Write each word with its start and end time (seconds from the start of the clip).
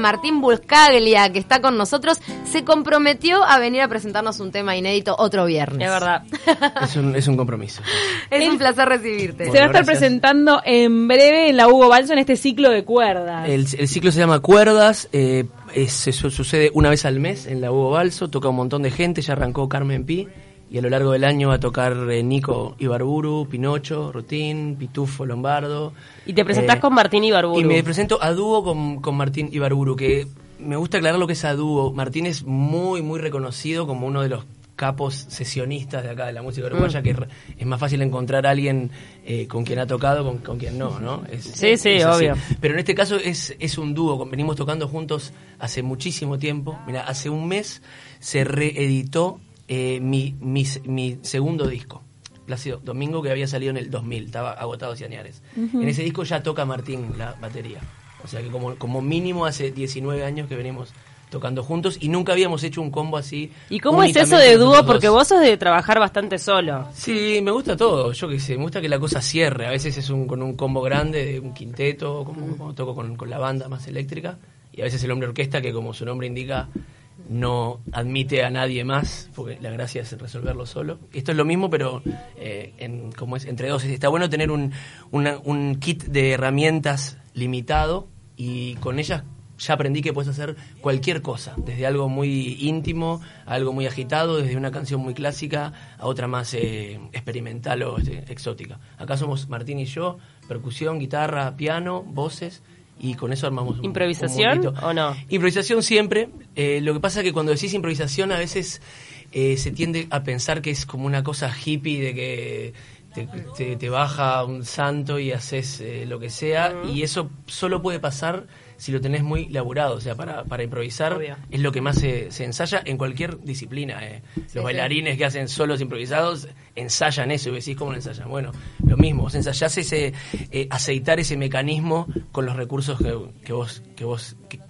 Martín 0.00 0.40
Buscaglia, 0.40 1.32
que 1.32 1.40
está 1.40 1.60
con 1.60 1.76
nosotros, 1.76 2.20
se 2.44 2.62
comprometió 2.62 3.42
a 3.42 3.58
venir 3.58 3.80
a 3.80 3.88
presentarnos 3.88 4.38
un 4.38 4.52
tema 4.52 4.76
inédito 4.76 5.16
otro 5.18 5.44
viernes. 5.44 5.88
Es 5.88 5.92
verdad. 5.92 6.22
Es 6.84 6.94
un, 6.94 7.16
es 7.16 7.26
un 7.26 7.36
compromiso. 7.36 7.82
Es 8.30 8.48
un 8.48 8.58
placer 8.58 8.88
recibirte. 8.88 9.46
Se 9.46 9.50
va 9.50 9.64
a 9.64 9.66
estar 9.66 9.70
gracias. 9.84 9.98
presentando 9.98 10.62
en 10.64 11.08
breve 11.08 11.48
en 11.48 11.56
la 11.56 11.66
Hugo 11.66 11.88
Balso 11.88 12.12
en 12.12 12.20
este 12.20 12.36
ciclo 12.36 12.70
de 12.70 12.84
cuerdas. 12.84 13.48
El, 13.48 13.66
el 13.76 13.88
ciclo 13.88 14.12
se 14.12 14.20
llama 14.20 14.38
Cuerdas, 14.38 15.08
eh, 15.10 15.46
es- 15.74 15.92
sucede 15.96 16.70
una 16.74 16.90
vez 16.90 17.04
al 17.04 17.18
mes 17.18 17.46
en 17.46 17.60
la 17.60 17.72
Hugo 17.72 17.90
Balso, 17.90 18.28
toca 18.28 18.48
un 18.50 18.54
montón 18.54 18.82
de 18.82 18.92
gente, 18.92 19.20
ya 19.20 19.32
arrancó 19.32 19.68
Carmen 19.68 20.04
Pi, 20.06 20.28
y 20.70 20.78
a 20.78 20.82
lo 20.82 20.90
largo 20.90 21.12
del 21.12 21.24
año 21.24 21.48
va 21.48 21.54
a 21.54 21.60
tocar 21.60 21.94
eh, 22.10 22.22
Nico 22.22 22.74
Ibarburu, 22.78 23.46
Pinocho, 23.50 24.12
Rutín, 24.12 24.76
Pitufo, 24.78 25.24
Lombardo. 25.26 25.92
Y 26.26 26.32
te 26.34 26.44
presentás 26.44 26.76
Eh, 26.76 26.80
con 26.80 26.94
Martín 26.94 27.24
Ibarburu. 27.24 27.60
Y 27.60 27.64
me 27.64 27.82
presento 27.82 28.18
a 28.22 28.32
dúo 28.32 28.62
con, 28.62 29.00
con 29.00 29.16
Martín 29.16 29.48
Ibarburu, 29.50 29.96
que 29.96 30.26
me 30.58 30.76
gusta 30.76 30.98
aclarar 30.98 31.18
lo 31.18 31.26
que 31.26 31.32
es 31.34 31.44
a 31.44 31.54
dúo. 31.54 31.92
Martín 31.92 32.26
es 32.26 32.44
muy, 32.44 33.00
muy 33.02 33.18
reconocido 33.18 33.86
como 33.86 34.06
uno 34.06 34.22
de 34.22 34.28
los 34.28 34.44
capos 34.76 35.26
sesionistas 35.28 36.04
de 36.04 36.10
acá 36.10 36.26
de 36.26 36.32
la 36.32 36.40
música 36.42 36.68
uruguaya, 36.68 37.02
que 37.02 37.12
re- 37.12 37.26
es 37.58 37.66
más 37.66 37.80
fácil 37.80 38.00
encontrar 38.00 38.46
a 38.46 38.50
alguien 38.50 38.92
eh, 39.26 39.48
con 39.48 39.64
quien 39.64 39.80
ha 39.80 39.88
tocado 39.88 40.22
con, 40.24 40.38
con 40.38 40.56
quien 40.58 40.78
no, 40.78 41.00
¿no? 41.00 41.22
Es- 41.32 41.42
Sí, 41.44 41.76
sí, 41.76 41.88
es 41.90 42.04
así. 42.04 42.26
obvio. 42.26 42.34
Pero 42.60 42.74
en 42.74 42.78
este 42.80 42.94
caso 42.94 43.16
es, 43.16 43.56
es 43.58 43.76
un 43.76 43.92
dúo, 43.92 44.24
venimos 44.26 44.54
tocando 44.54 44.86
juntos 44.86 45.32
hace 45.58 45.82
muchísimo 45.82 46.38
tiempo. 46.38 46.78
Mira, 46.86 47.00
hace 47.08 47.28
un 47.28 47.48
mes 47.48 47.82
se 48.20 48.44
reeditó 48.44 49.40
eh, 49.68 50.00
mi, 50.00 50.34
mi, 50.40 50.66
mi 50.84 51.18
segundo 51.22 51.66
disco. 51.66 52.02
Plácido 52.46 52.80
Domingo, 52.82 53.22
que 53.22 53.30
había 53.30 53.46
salido 53.46 53.70
en 53.70 53.76
el 53.76 53.90
2000, 53.90 54.24
estaba 54.24 54.52
agotado 54.52 54.96
Ciañares. 54.96 55.42
En 55.54 55.86
ese 55.86 56.02
disco 56.02 56.24
ya 56.24 56.42
toca 56.42 56.64
Martín 56.64 57.12
la 57.18 57.34
batería. 57.34 57.80
O 58.24 58.26
sea 58.26 58.40
que 58.42 58.48
como, 58.48 58.74
como 58.76 59.02
mínimo 59.02 59.44
hace 59.44 59.70
19 59.70 60.24
años 60.24 60.48
que 60.48 60.56
venimos 60.56 60.94
tocando 61.28 61.62
juntos 61.62 61.98
y 62.00 62.08
nunca 62.08 62.32
habíamos 62.32 62.64
hecho 62.64 62.80
un 62.80 62.90
combo 62.90 63.16
así. 63.18 63.52
¿Y 63.68 63.80
cómo 63.80 64.02
es 64.02 64.16
eso 64.16 64.38
de 64.38 64.56
dúo? 64.56 64.84
Porque 64.86 65.08
vos 65.08 65.28
sos 65.28 65.40
de 65.40 65.56
trabajar 65.56 66.00
bastante 66.00 66.38
solo. 66.38 66.88
Sí, 66.94 67.40
me 67.42 67.50
gusta 67.50 67.76
todo, 67.76 68.12
yo 68.12 68.28
qué 68.28 68.40
sé, 68.40 68.56
me 68.56 68.62
gusta 68.62 68.80
que 68.80 68.88
la 68.88 68.98
cosa 68.98 69.20
cierre, 69.20 69.66
a 69.66 69.70
veces 69.70 69.96
es 69.98 70.10
un, 70.10 70.26
con 70.26 70.42
un 70.42 70.56
combo 70.56 70.80
grande, 70.80 71.24
de 71.24 71.40
un 71.40 71.52
quinteto, 71.52 72.24
como 72.24 72.56
cuando 72.56 72.74
toco 72.74 72.94
con, 72.94 73.16
con 73.16 73.28
la 73.30 73.38
banda 73.38 73.68
más 73.68 73.86
eléctrica, 73.86 74.38
y 74.72 74.80
a 74.80 74.84
veces 74.84 75.02
el 75.04 75.10
hombre 75.10 75.28
orquesta 75.28 75.60
que 75.60 75.72
como 75.72 75.92
su 75.92 76.04
nombre 76.04 76.26
indica 76.26 76.68
no 77.28 77.80
admite 77.92 78.44
a 78.44 78.50
nadie 78.50 78.84
más, 78.84 79.30
porque 79.34 79.58
la 79.60 79.70
gracia 79.70 80.02
es 80.02 80.12
resolverlo 80.18 80.66
solo. 80.66 80.98
Esto 81.12 81.32
es 81.32 81.36
lo 81.36 81.44
mismo, 81.44 81.70
pero 81.70 82.02
eh, 82.36 82.74
en, 82.78 83.12
como 83.12 83.36
es 83.36 83.44
entre 83.44 83.68
dos, 83.68 83.84
está 83.84 84.08
bueno 84.08 84.30
tener 84.30 84.50
un, 84.50 84.72
kit 85.80 86.04
de 86.04 86.32
herramientas 86.32 87.18
limitado 87.34 88.08
y 88.36 88.74
con 88.76 88.98
ellas 88.98 89.24
ya 89.58 89.74
aprendí 89.74 90.02
que 90.02 90.12
puedes 90.12 90.28
hacer 90.28 90.56
cualquier 90.80 91.20
cosa, 91.20 91.54
desde 91.56 91.84
algo 91.84 92.08
muy 92.08 92.56
íntimo 92.60 93.20
a 93.44 93.54
algo 93.54 93.72
muy 93.72 93.86
agitado, 93.86 94.36
desde 94.36 94.56
una 94.56 94.70
canción 94.70 95.00
muy 95.00 95.14
clásica 95.14 95.72
a 95.98 96.06
otra 96.06 96.28
más 96.28 96.54
eh, 96.54 97.00
experimental 97.12 97.82
o 97.82 97.98
este, 97.98 98.24
exótica. 98.32 98.78
Acá 98.98 99.16
somos 99.16 99.48
Martín 99.48 99.80
y 99.80 99.86
yo, 99.86 100.18
percusión, 100.46 101.00
guitarra, 101.00 101.56
piano, 101.56 102.04
voces 102.04 102.62
y 103.00 103.14
con 103.14 103.32
eso 103.32 103.46
armamos 103.46 103.78
un, 103.78 103.84
¿Improvisación 103.86 104.58
un 104.58 104.64
mundito. 104.64 104.86
o 104.86 104.92
no? 104.92 105.16
Improvisación 105.28 105.82
siempre. 105.82 106.28
eh, 106.56 106.80
lo 106.82 106.94
que 106.94 107.00
pasa 107.00 107.20
es 107.20 107.24
que 107.24 107.32
cuando 107.32 107.52
decís 107.52 107.72
improvisación 107.74 108.32
a 108.32 108.38
veces 108.38 108.80
eh, 109.32 109.56
se 109.56 109.70
tiende 109.70 110.06
a 110.10 110.22
pensar 110.22 110.62
que 110.62 110.70
es 110.70 110.86
como 110.86 111.06
una 111.06 111.22
cosa 111.22 111.52
hippie 111.64 112.00
de 112.00 112.14
que 112.14 112.72
te, 113.14 113.28
te- 113.56 113.76
te 113.76 113.88
baja 113.88 114.44
un 114.44 114.64
santo 114.64 115.18
y 115.18 115.32
haces 115.32 115.80
eh, 115.80 116.04
lo 116.06 116.18
que 116.18 116.30
sea 116.30 116.72
y 116.94 117.02
eso 117.02 117.30
solo 117.46 117.80
puede 117.82 118.00
pasar 118.00 118.46
si 118.78 118.90
lo 118.92 119.00
tenés 119.00 119.22
muy 119.22 119.48
laburado, 119.50 119.96
o 119.96 120.00
sea, 120.00 120.14
para, 120.14 120.44
para 120.44 120.62
improvisar 120.62 121.12
Obvio. 121.14 121.36
es 121.50 121.60
lo 121.60 121.70
que 121.72 121.80
más 121.82 121.98
se, 121.98 122.30
se 122.30 122.44
ensaya 122.44 122.80
en 122.84 122.96
cualquier 122.96 123.40
disciplina. 123.42 123.98
eh. 124.06 124.22
Los 124.54 124.64
bailarines 124.64 125.18
que 125.18 125.24
hacen 125.26 125.48
solos 125.48 125.80
improvisados 125.82 126.48
ensayan 126.76 127.30
eso 127.32 127.50
y 127.50 127.54
decís 127.56 127.76
cómo 127.76 127.90
lo 127.90 127.96
ensayan. 127.96 128.28
Bueno, 128.30 128.52
lo 128.86 128.96
mismo, 128.96 129.24
vos 129.24 129.34
ensayás 129.34 129.76
ese, 129.78 130.12
eh, 130.52 130.66
aceitar 130.70 131.18
ese 131.20 131.36
mecanismo 131.36 132.06
con 132.32 132.46
los 132.46 132.56
recursos 132.56 132.98
que, 132.98 133.14
que 133.44 133.52
vos, 133.52 133.82
que 133.96 134.04
vos, 134.04 134.36
que, 134.48 134.60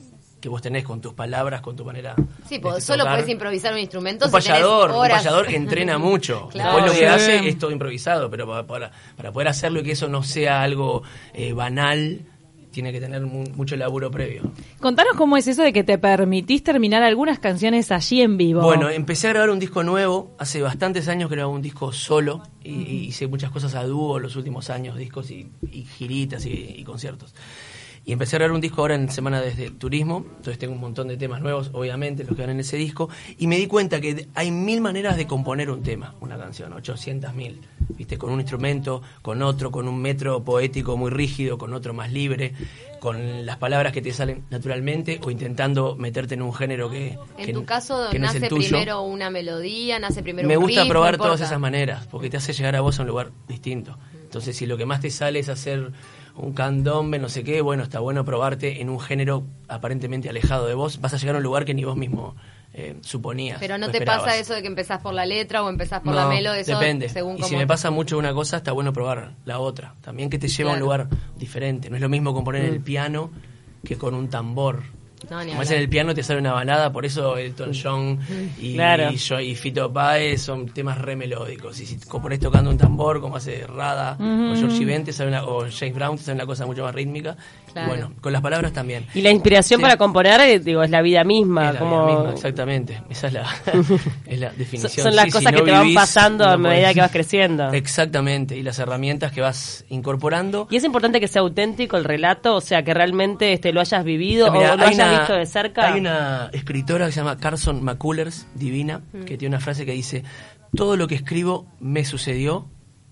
que 0.40 0.48
vos 0.48 0.62
tenés 0.62 0.84
con 0.84 1.00
tus 1.02 1.12
palabras, 1.12 1.60
con 1.60 1.76
tu 1.76 1.84
manera. 1.84 2.14
Sí, 2.48 2.54
de 2.56 2.60
pues 2.60 2.84
solo 2.84 3.02
tocar. 3.04 3.16
puedes 3.18 3.30
improvisar 3.30 3.74
un 3.74 3.80
instrumento 3.80 4.24
Un 4.24 4.30
si 4.30 4.36
tenés 4.38 4.48
payador, 4.48 4.90
un 4.92 5.08
payador 5.08 5.46
entrena 5.54 5.98
mucho. 5.98 6.48
Claro. 6.50 6.76
Después 6.76 6.86
lo 6.86 6.92
que 6.92 6.98
Sí. 6.98 7.04
hace 7.36 7.48
es 7.48 7.58
todo 7.58 7.72
improvisado, 7.72 8.30
pero 8.30 8.46
para, 8.46 8.66
para, 8.66 8.90
para 9.16 9.32
poder 9.32 9.48
hacerlo 9.48 9.80
y 9.80 9.82
que 9.82 9.92
eso 9.92 10.08
no 10.08 10.22
sea 10.22 10.62
algo 10.62 11.02
eh, 11.34 11.52
banal, 11.52 12.20
tiene 12.78 12.92
que 12.92 13.00
tener 13.00 13.22
mu- 13.26 13.42
mucho 13.56 13.74
laburo 13.74 14.08
previo. 14.08 14.42
Contanos 14.78 15.14
cómo 15.16 15.36
es 15.36 15.48
eso 15.48 15.64
de 15.64 15.72
que 15.72 15.82
te 15.82 15.98
permitís 15.98 16.62
terminar 16.62 17.02
algunas 17.02 17.40
canciones 17.40 17.90
allí 17.90 18.22
en 18.22 18.36
vivo. 18.36 18.62
Bueno, 18.62 18.88
empecé 18.88 19.26
a 19.26 19.30
grabar 19.32 19.50
un 19.50 19.58
disco 19.58 19.82
nuevo. 19.82 20.36
Hace 20.38 20.62
bastantes 20.62 21.08
años 21.08 21.28
que 21.28 21.34
grababa 21.34 21.52
un 21.52 21.60
disco 21.60 21.90
solo 21.92 22.40
y, 22.62 22.70
hice 23.08 23.26
muchas 23.26 23.50
cosas 23.50 23.74
a 23.74 23.82
dúo 23.82 24.20
los 24.20 24.36
últimos 24.36 24.70
años, 24.70 24.96
discos 24.96 25.32
y, 25.32 25.48
y 25.72 25.82
giritas 25.86 26.46
y, 26.46 26.50
y 26.76 26.84
conciertos. 26.84 27.34
Y 28.08 28.12
empecé 28.12 28.36
a 28.36 28.38
grabar 28.38 28.54
un 28.54 28.62
disco 28.62 28.80
ahora 28.80 28.94
en 28.94 29.10
Semana 29.10 29.38
desde 29.42 29.70
Turismo, 29.70 30.24
entonces 30.38 30.58
tengo 30.58 30.72
un 30.72 30.80
montón 30.80 31.08
de 31.08 31.18
temas 31.18 31.42
nuevos, 31.42 31.68
obviamente, 31.74 32.24
los 32.24 32.34
que 32.34 32.40
van 32.40 32.52
en 32.52 32.60
ese 32.60 32.78
disco, 32.78 33.10
y 33.36 33.46
me 33.46 33.58
di 33.58 33.66
cuenta 33.66 34.00
que 34.00 34.28
hay 34.34 34.50
mil 34.50 34.80
maneras 34.80 35.18
de 35.18 35.26
componer 35.26 35.68
un 35.70 35.82
tema, 35.82 36.14
una 36.20 36.38
canción, 36.38 36.72
800 36.72 37.34
mil, 37.34 37.60
¿viste? 37.98 38.16
Con 38.16 38.30
un 38.30 38.40
instrumento, 38.40 39.02
con 39.20 39.42
otro, 39.42 39.70
con 39.70 39.86
un 39.86 40.00
metro 40.00 40.42
poético 40.42 40.96
muy 40.96 41.10
rígido, 41.10 41.58
con 41.58 41.74
otro 41.74 41.92
más 41.92 42.10
libre, 42.10 42.54
con 42.98 43.44
las 43.44 43.58
palabras 43.58 43.92
que 43.92 44.00
te 44.00 44.10
salen 44.14 44.42
naturalmente, 44.48 45.20
o 45.22 45.30
intentando 45.30 45.94
meterte 45.94 46.32
en 46.32 46.40
un 46.40 46.54
género 46.54 46.88
que, 46.88 47.18
En 47.36 47.44
que- 47.44 47.52
tu 47.52 47.66
caso, 47.66 48.08
que 48.10 48.18
no 48.18 48.24
es 48.28 48.34
el 48.36 48.40
nace 48.40 48.48
tuyo. 48.48 48.68
primero 48.70 49.02
una 49.02 49.28
melodía, 49.28 49.98
nace 49.98 50.22
primero 50.22 50.48
Me 50.48 50.56
un 50.56 50.64
gusta 50.64 50.80
riff, 50.80 50.88
probar 50.88 51.18
todas 51.18 51.42
esas 51.42 51.60
maneras, 51.60 52.06
porque 52.06 52.30
te 52.30 52.38
hace 52.38 52.54
llegar 52.54 52.74
a 52.74 52.80
vos 52.80 52.98
a 52.98 53.02
un 53.02 53.08
lugar 53.08 53.32
distinto. 53.46 53.98
Entonces, 54.22 54.56
si 54.56 54.64
lo 54.64 54.78
que 54.78 54.86
más 54.86 55.02
te 55.02 55.10
sale 55.10 55.38
es 55.40 55.50
hacer 55.50 55.90
un 56.38 56.52
candombe, 56.52 57.18
no 57.18 57.28
sé 57.28 57.44
qué, 57.44 57.60
bueno, 57.60 57.82
está 57.82 58.00
bueno 58.00 58.24
probarte 58.24 58.80
en 58.80 58.88
un 58.88 59.00
género 59.00 59.44
aparentemente 59.68 60.28
alejado 60.28 60.66
de 60.66 60.74
vos, 60.74 61.00
vas 61.00 61.14
a 61.14 61.16
llegar 61.16 61.34
a 61.34 61.38
un 61.38 61.44
lugar 61.44 61.64
que 61.64 61.74
ni 61.74 61.84
vos 61.84 61.96
mismo 61.96 62.34
eh, 62.74 62.96
suponías. 63.00 63.58
Pero 63.58 63.78
no 63.78 63.86
te 63.90 63.98
esperabas. 63.98 64.24
pasa 64.24 64.36
eso 64.36 64.54
de 64.54 64.62
que 64.62 64.68
empezás 64.68 65.00
por 65.00 65.14
la 65.14 65.26
letra 65.26 65.62
o 65.62 65.68
empezás 65.68 66.00
por 66.00 66.14
la 66.14 66.24
No, 66.24 66.28
melo, 66.28 66.52
eso 66.52 66.78
depende. 66.78 67.08
según 67.08 67.36
y 67.36 67.40
cómo... 67.40 67.48
si 67.48 67.56
me 67.56 67.66
pasa 67.66 67.90
mucho 67.90 68.18
una 68.18 68.32
cosa, 68.32 68.58
está 68.58 68.72
bueno 68.72 68.92
probar 68.92 69.32
la 69.44 69.58
otra. 69.58 69.94
También 70.00 70.30
que 70.30 70.38
te 70.38 70.48
lleva 70.48 70.72
a 70.72 70.74
un 70.74 70.80
lugar 70.80 71.08
diferente. 71.36 71.90
No 71.90 71.96
es 71.96 72.02
lo 72.02 72.08
mismo 72.08 72.32
componer 72.34 72.64
en 72.64 72.74
el 72.74 72.80
piano 72.80 73.30
que 73.84 73.96
con 73.96 74.14
un 74.14 74.28
tambor. 74.28 74.82
No, 75.30 75.38
hablar. 75.38 75.66
en 75.66 75.72
el 75.72 75.88
piano 75.88 76.14
te 76.14 76.22
sale 76.22 76.38
una 76.40 76.52
balada, 76.52 76.92
por 76.92 77.04
eso 77.04 77.36
Elton 77.36 77.72
John 77.74 78.18
y, 78.60 78.74
Claro. 78.74 79.10
y, 79.12 79.16
yo- 79.16 79.40
y 79.40 79.54
Fito 79.54 79.92
Páez 79.92 80.42
son 80.42 80.66
temas 80.68 80.98
re 80.98 81.16
melódicos. 81.16 81.80
Y 81.80 81.86
si 81.86 81.98
compones 81.98 82.38
tocando 82.40 82.70
un 82.70 82.78
tambor, 82.78 83.20
como 83.20 83.36
hace 83.36 83.66
Rada 83.66 84.16
o 84.18 84.54
Georgie 84.56 84.84
Ben, 84.84 85.04
te 85.04 85.12
sale 85.12 85.30
una- 85.30 85.44
o 85.44 85.66
James 85.70 85.94
Brown, 85.94 86.16
te 86.16 86.22
sale 86.24 86.36
una 86.36 86.46
cosa 86.46 86.66
mucho 86.66 86.82
más 86.84 86.94
rítmica. 86.94 87.36
Y 87.76 87.86
bueno, 87.86 88.12
con 88.20 88.32
las 88.32 88.42
palabras 88.42 88.72
también. 88.72 89.06
Y 89.14 89.20
la 89.20 89.30
inspiración 89.30 89.78
Sí. 89.78 89.82
para 89.82 89.96
componer, 89.96 90.40
eh, 90.40 90.58
digo, 90.58 90.82
es 90.82 90.90
la 90.90 91.02
vida 91.02 91.22
misma. 91.22 91.68
Es 91.68 91.74
la 91.74 91.78
como... 91.80 92.06
vida 92.06 92.16
misma, 92.16 92.34
exactamente. 92.34 93.02
Esa 93.10 93.26
es 93.28 93.32
la, 93.34 93.42
es 94.26 94.40
la 94.40 94.48
Son, 94.50 94.58
definición. 94.58 95.04
son 95.04 95.16
las 95.16 95.24
Sí, 95.26 95.30
si 95.30 95.36
cosas 95.38 95.52
no 95.52 95.58
que 95.58 95.64
te 95.64 95.70
van 95.72 95.94
pasando 95.94 96.44
a 96.44 96.56
medida 96.56 96.80
podés. 96.80 96.94
que 96.94 97.00
vas 97.00 97.10
creciendo. 97.12 97.72
Exactamente, 97.72 98.56
y 98.56 98.62
las 98.62 98.78
herramientas 98.78 99.32
que 99.32 99.40
vas 99.42 99.84
incorporando. 99.90 100.66
Y 100.70 100.76
es 100.76 100.84
importante 100.84 101.20
que 101.20 101.28
sea 101.28 101.42
auténtico 101.42 101.96
el 101.96 102.04
relato, 102.04 102.54
o 102.56 102.60
sea, 102.60 102.82
que 102.82 102.94
realmente 102.94 103.52
este, 103.52 103.72
lo 103.72 103.80
hayas 103.80 104.02
vivido 104.04 104.50
Mira, 104.50 104.72
o 104.74 104.76
lo 104.76 104.82
hay 104.84 104.94
hayas 104.94 105.07
una- 105.08 105.18
visto 105.18 105.34
de 105.34 105.46
cerca. 105.46 105.92
Hay 105.92 106.00
una 106.00 106.50
escritora 106.52 107.06
que 107.06 107.12
se 107.12 107.20
llama 107.20 107.36
Carson 107.38 107.82
McCullers, 107.82 108.46
divina, 108.54 109.00
que 109.26 109.36
tiene 109.36 109.54
una 109.56 109.60
frase 109.64 109.84
que 109.86 109.92
dice, 109.92 110.24
todo 110.74 110.96
lo 110.96 111.06
que 111.08 111.14
escribo 111.16 111.66
me 111.80 112.04
sucedió 112.04 112.66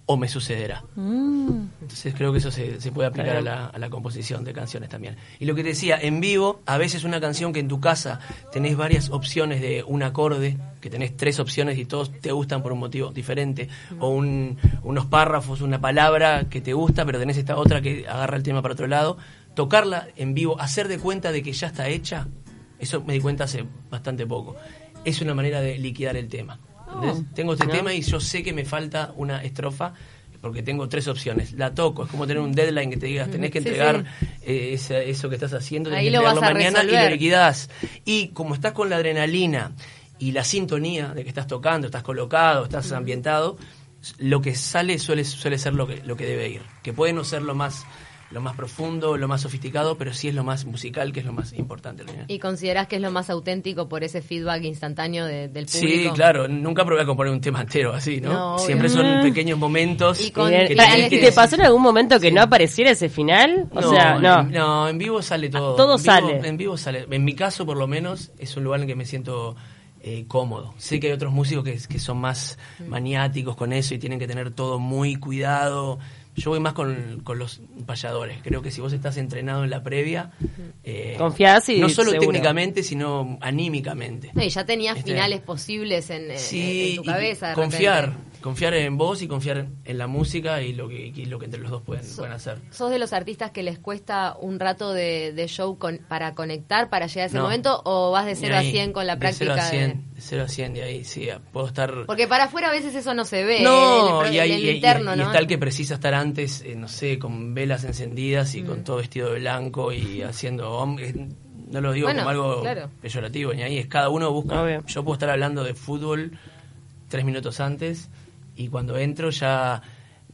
o 0.09 0.17
me 0.17 0.29
sucederá. 0.29 0.84
Mm. 0.95 1.67
Entonces 1.83 2.15
creo 2.17 2.31
que 2.31 2.39
eso 2.39 2.53
se, 2.53 2.81
se 2.81 2.93
puede 2.93 3.09
aplicar 3.09 3.39
a 3.39 3.41
la, 3.41 3.67
a 3.67 3.79
la 3.81 3.91
composición 3.91 4.45
de 4.45 4.53
canciones 4.53 4.89
también. 4.89 5.17
Y 5.41 5.47
lo 5.47 5.57
que 5.57 5.65
te 5.65 5.71
decía, 5.71 5.99
en 6.01 6.21
vivo, 6.21 6.61
a 6.65 6.79
veces 6.79 7.03
una 7.03 7.21
canción 7.21 7.53
que 7.53 7.59
en 7.59 7.67
tu 7.67 7.81
casa 7.81 8.21
tenés 8.53 8.77
varias 8.77 9.10
opciones 9.10 9.60
de 9.60 9.83
un 9.84 10.04
acorde, 10.04 10.59
que 10.81 10.91
tenés 10.91 11.16
tres 11.16 11.41
opciones 11.41 11.77
y 11.77 11.87
todos 11.87 12.13
te 12.21 12.31
gustan 12.31 12.63
por 12.63 12.71
un 12.72 12.78
motivo 12.78 13.10
diferente, 13.10 13.69
o 13.99 14.10
un- 14.10 14.57
unos 14.84 15.07
párrafos, 15.07 15.60
una 15.60 15.81
palabra 15.81 16.45
que 16.49 16.60
te 16.60 16.72
gusta, 16.72 17.04
pero 17.04 17.19
tenés 17.19 17.37
esta 17.37 17.57
otra 17.57 17.81
que 17.81 18.07
agarra 18.09 18.37
el 18.37 18.45
tema 18.45 18.63
para 18.63 18.75
otro 18.75 18.87
lado, 18.87 19.19
tocarla 19.56 20.06
en 20.16 20.34
vivo, 20.34 20.60
hacer 20.60 20.86
de 20.86 20.98
cuenta 21.00 21.32
de 21.32 21.42
que 21.42 21.53
ya 21.53 21.66
está 21.66 21.88
hecha, 21.88 22.28
eso 22.78 23.03
me 23.03 23.14
di 23.14 23.20
cuenta 23.20 23.44
hace 23.44 23.64
bastante 23.91 24.24
poco. 24.26 24.54
Es 25.04 25.20
una 25.20 25.34
manera 25.34 25.60
de 25.60 25.78
liquidar 25.78 26.16
el 26.16 26.28
tema. 26.28 26.60
¿entendés? 26.94 27.24
Tengo 27.34 27.54
este 27.54 27.66
¿no? 27.66 27.72
tema 27.72 27.92
y 27.92 28.03
yo 28.03 28.20
sé 28.20 28.42
que 28.44 28.53
me 28.53 28.64
falta 28.64 29.12
una 29.16 29.42
estrofa 29.42 29.92
porque 30.41 30.62
tengo 30.62 30.88
tres 30.88 31.08
opciones. 31.08 31.54
La 31.54 31.74
toco, 31.74 32.04
es 32.04 32.10
como 32.10 32.26
tener 32.26 32.41
un 32.42 32.53
deadline 32.53 32.91
que 32.91 32.97
te 32.98 33.06
digas, 33.06 33.28
tenés 33.30 33.50
que 33.50 33.60
Sí, 33.60 33.68
entregar 33.68 34.04
eh, 34.42 34.70
esa- 34.74 34.98
eso 35.00 35.28
que 35.28 35.34
estás 35.36 35.53
haciendo, 35.54 35.91
tenés 35.91 36.00
Ahí 36.00 36.06
que 36.06 36.10
lo 36.12 36.18
entregarlo 36.18 36.41
mañana 36.54 36.82
y 36.82 36.86
lo 36.86 36.92
resolver. 36.92 37.12
liquidás. 37.12 37.70
Y 38.04 38.28
como 38.28 38.54
estás 38.54 38.72
con 38.72 38.88
la 38.91 38.97
adrenalina 38.97 39.72
y 40.18 40.32
la 40.32 40.44
sintonía 40.44 41.08
de 41.08 41.22
que 41.24 41.28
estás 41.30 41.47
tocando, 41.47 41.86
estás 41.86 42.03
colocado, 42.03 42.64
estás 42.64 42.92
ambientado, 42.92 43.56
lo 44.18 44.41
que 44.41 44.54
sale 44.54 44.98
suele, 44.98 45.24
suele 45.24 45.58
ser 45.58 45.72
lo 45.74 45.86
que, 45.86 46.03
lo 46.04 46.16
que 46.16 46.26
debe 46.26 46.48
ir. 46.48 46.62
Que 46.82 46.92
puede 46.92 47.12
no 47.14 47.24
ser 47.24 47.42
lo 47.42 47.54
más 47.54 47.84
lo 48.33 48.41
más 48.41 48.57
profundo, 48.57 49.17
lo 49.17 49.28
más 49.28 49.43
sofisticado, 49.43 49.97
pero 49.97 50.13
sí 50.13 50.27
es 50.28 50.34
lo 50.34 50.43
más 50.43 50.65
musical, 50.65 51.13
que 51.13 51.21
es 51.21 51.27
lo 51.27 51.33
más 51.33 51.53
importante. 51.53 52.03
al 52.03 52.09
final. 52.11 52.25
¿Y 52.28 52.39
considerás 52.41 52.89
que 52.89 52.97
es 52.97 53.03
lo 53.03 53.11
más 53.13 53.31
auténtico 53.31 53.89
por 53.89 54.03
ese 54.03 54.21
feedback 54.21 54.65
instantáneo 54.65 55.25
de- 55.27 55.49
del 55.49 55.67
público? 55.67 56.11
Sí, 56.11 56.11
claro, 56.15 56.49
nunca 56.49 56.84
probé 56.84 57.03
a 57.03 57.07
componer 57.07 57.33
un 57.33 57.41
tema 57.41 57.61
entero 57.61 57.93
así, 57.93 58.21
¿no? 58.21 58.59
Siempre 58.59 58.89
son 58.89 59.23
pequeños 59.23 59.59
momentos. 59.59 60.21
Y 60.27 60.33
con- 60.33 60.51
Bien. 60.51 60.67
que 60.67 60.73
¿Y, 60.73 60.77
tenés 60.77 61.07
y 61.07 61.11
que- 61.11 61.19
te 61.27 61.33
pasó 61.33 61.55
en 61.55 61.63
algún 61.63 61.83
momento 61.83 62.19
que 62.19 62.33
no 62.33 62.43
apareciera 62.43 62.91
ese 62.91 63.09
final? 63.09 63.69
O 63.71 63.81
no, 63.81 63.91
sea, 63.91 64.19
no. 64.19 64.41
En, 64.41 64.51
no, 64.51 64.89
en 64.89 64.99
vivo 64.99 65.23
sale 65.23 65.49
todo. 65.49 65.75
Ah, 65.75 65.77
todo 65.77 65.97
En 65.97 66.03
vivo- 66.03 66.13
sale. 66.13 66.49
En 66.49 66.57
vivo 66.57 66.77
sale. 66.77 67.07
En 67.09 67.25
mi 67.25 67.34
caso, 67.34 67.65
por 67.65 67.77
lo 67.77 67.87
menos, 67.87 68.33
es 68.39 68.57
un 68.57 68.65
lugar 68.65 68.81
en 68.81 68.87
que 68.89 68.97
me 68.97 69.05
siento 69.05 69.55
eh, 70.03 70.25
cómodo. 70.28 70.73
Sé 70.78 71.01
que 71.01 71.09
hay 71.09 71.13
otros 71.15 71.33
músicos 71.33 71.65
que, 71.65 71.78
que 71.89 71.99
son 71.99 72.19
más 72.19 72.59
maniáticos 72.87 73.57
con 73.57 73.73
eso 73.73 73.95
y 73.95 73.99
tienen 73.99 74.19
que 74.19 74.27
tener 74.28 74.51
todo 74.53 74.78
muy 74.78 75.17
cuidado. 75.17 75.99
Yo 76.36 76.50
voy 76.50 76.60
más 76.60 76.74
con, 76.74 77.21
con 77.24 77.38
los 77.38 77.60
payadores. 77.86 78.38
Creo 78.42 78.60
que 78.62 78.71
si 78.71 78.80
vos 78.80 78.92
estás 78.92 79.16
entrenado 79.16 79.65
en 79.65 79.71
la 79.71 79.83
previa, 79.83 80.33
eh, 80.84 81.15
Confiás 81.16 81.68
y 81.71 81.80
no 81.80 81.88
solo 81.88 82.10
seguro. 82.10 82.28
técnicamente, 82.30 82.83
sino 82.83 83.38
anímicamente. 83.41 84.30
No, 84.34 84.42
y 84.42 84.50
ya 84.50 84.65
tenías 84.66 84.98
Este, 84.98 85.12
finales 85.12 85.41
posibles 85.41 86.10
en, 86.10 86.38
Sí, 86.38 86.91
en 86.91 86.97
tu 86.97 87.04
cabeza. 87.04 87.48
de 87.48 87.54
confiar, 87.54 88.04
repente. 88.10 88.35
Confiar 88.47 88.75
en 88.75 88.97
vos 88.97 89.21
y 89.22 89.27
confiar 89.28 89.66
en 89.84 89.98
la 89.98 90.07
música 90.07 90.63
y 90.63 90.72
lo 90.72 90.89
que, 90.89 91.07
y 91.15 91.25
lo 91.27 91.39
que 91.39 91.47
entre 91.47 91.60
los 91.60 91.71
dos 91.71 91.83
pueden, 91.83 92.04
pueden 92.16 92.33
hacer. 92.33 92.59
¿Sos 92.71 92.91
de 92.93 92.98
los 93.01 93.13
artistas 93.13 93.51
que 93.51 93.63
les 93.65 93.78
cuesta 93.78 94.37
un 94.41 94.60
rato 94.60 94.93
de, 94.93 95.33
de 95.33 95.48
show 95.48 95.77
con- 95.78 95.98
para 96.09 96.34
conectar, 96.34 96.89
para 96.89 97.07
llegar 97.09 97.25
a 97.25 97.27
ese 97.27 97.37
No. 97.37 97.43
momento? 97.43 97.83
¿O 97.84 98.13
vas 98.13 98.25
de 98.25 98.34
Ni 98.34 98.39
0 98.41 98.54
a 98.54 98.59
ahí, 98.59 98.71
100 98.71 98.93
con 98.93 99.07
la 99.07 99.15
de 99.16 99.21
práctica? 99.21 99.54
0 99.57 99.63
a 99.63 99.69
100, 99.71 99.91
de- 99.91 100.15
de 100.15 100.21
0 100.21 100.43
a 100.45 100.48
100 100.48 100.75
de 100.75 100.83
ahí, 100.84 101.04
sí, 101.04 101.28
puedo 101.53 101.66
estar... 101.66 102.07
Porque 102.07 102.28
para 102.28 102.45
afuera 102.45 102.69
a 102.69 102.72
veces 102.72 102.95
eso 102.95 103.13
no 103.15 103.25
se 103.25 103.45
ve. 103.45 103.63
no, 103.63 104.22
el, 104.22 104.28
el- 104.28 104.34
y, 104.34 104.39
hay, 104.39 104.53
el 104.53 104.60
y- 104.60 104.69
y- 104.69 104.75
interno, 104.77 105.15
y 105.15 105.19
¿no? 105.19 105.25
está 105.25 105.39
el 105.39 105.47
que 105.49 105.59
precisa 105.59 105.95
estar 105.95 106.15
antes, 106.15 106.63
eh, 106.63 106.77
no 106.77 106.87
sé, 106.89 107.19
con 107.19 107.53
velas 107.53 107.83
encendidas 107.84 108.54
y 108.54 108.63
con 108.63 108.84
todo 108.84 108.99
vestido 108.99 109.33
de 109.33 109.41
blanco 109.41 109.92
y 109.92 110.22
haciendo... 110.22 110.87
eh, 111.01 111.28
No 111.69 111.81
lo 111.81 111.92
digo 111.92 112.07
Bueno, 112.07 112.21
como 112.21 112.31
algo 112.31 112.63
claro. 112.63 112.91
peyorativo, 113.03 113.53
ni 113.53 113.63
ahí 113.63 113.78
es 113.78 113.87
cada 113.89 114.09
uno 114.09 114.31
busca... 114.31 114.63
Obvio. 114.63 114.84
Yo 114.87 115.03
puedo 115.03 115.15
estar 115.15 115.31
hablando 115.31 115.65
de 115.65 115.75
fútbol 115.75 116.39
tres 117.09 117.25
minutos 117.25 117.59
antes 117.60 118.09
y 118.56 118.68
cuando 118.68 118.97
entro 118.97 119.30
ya 119.30 119.82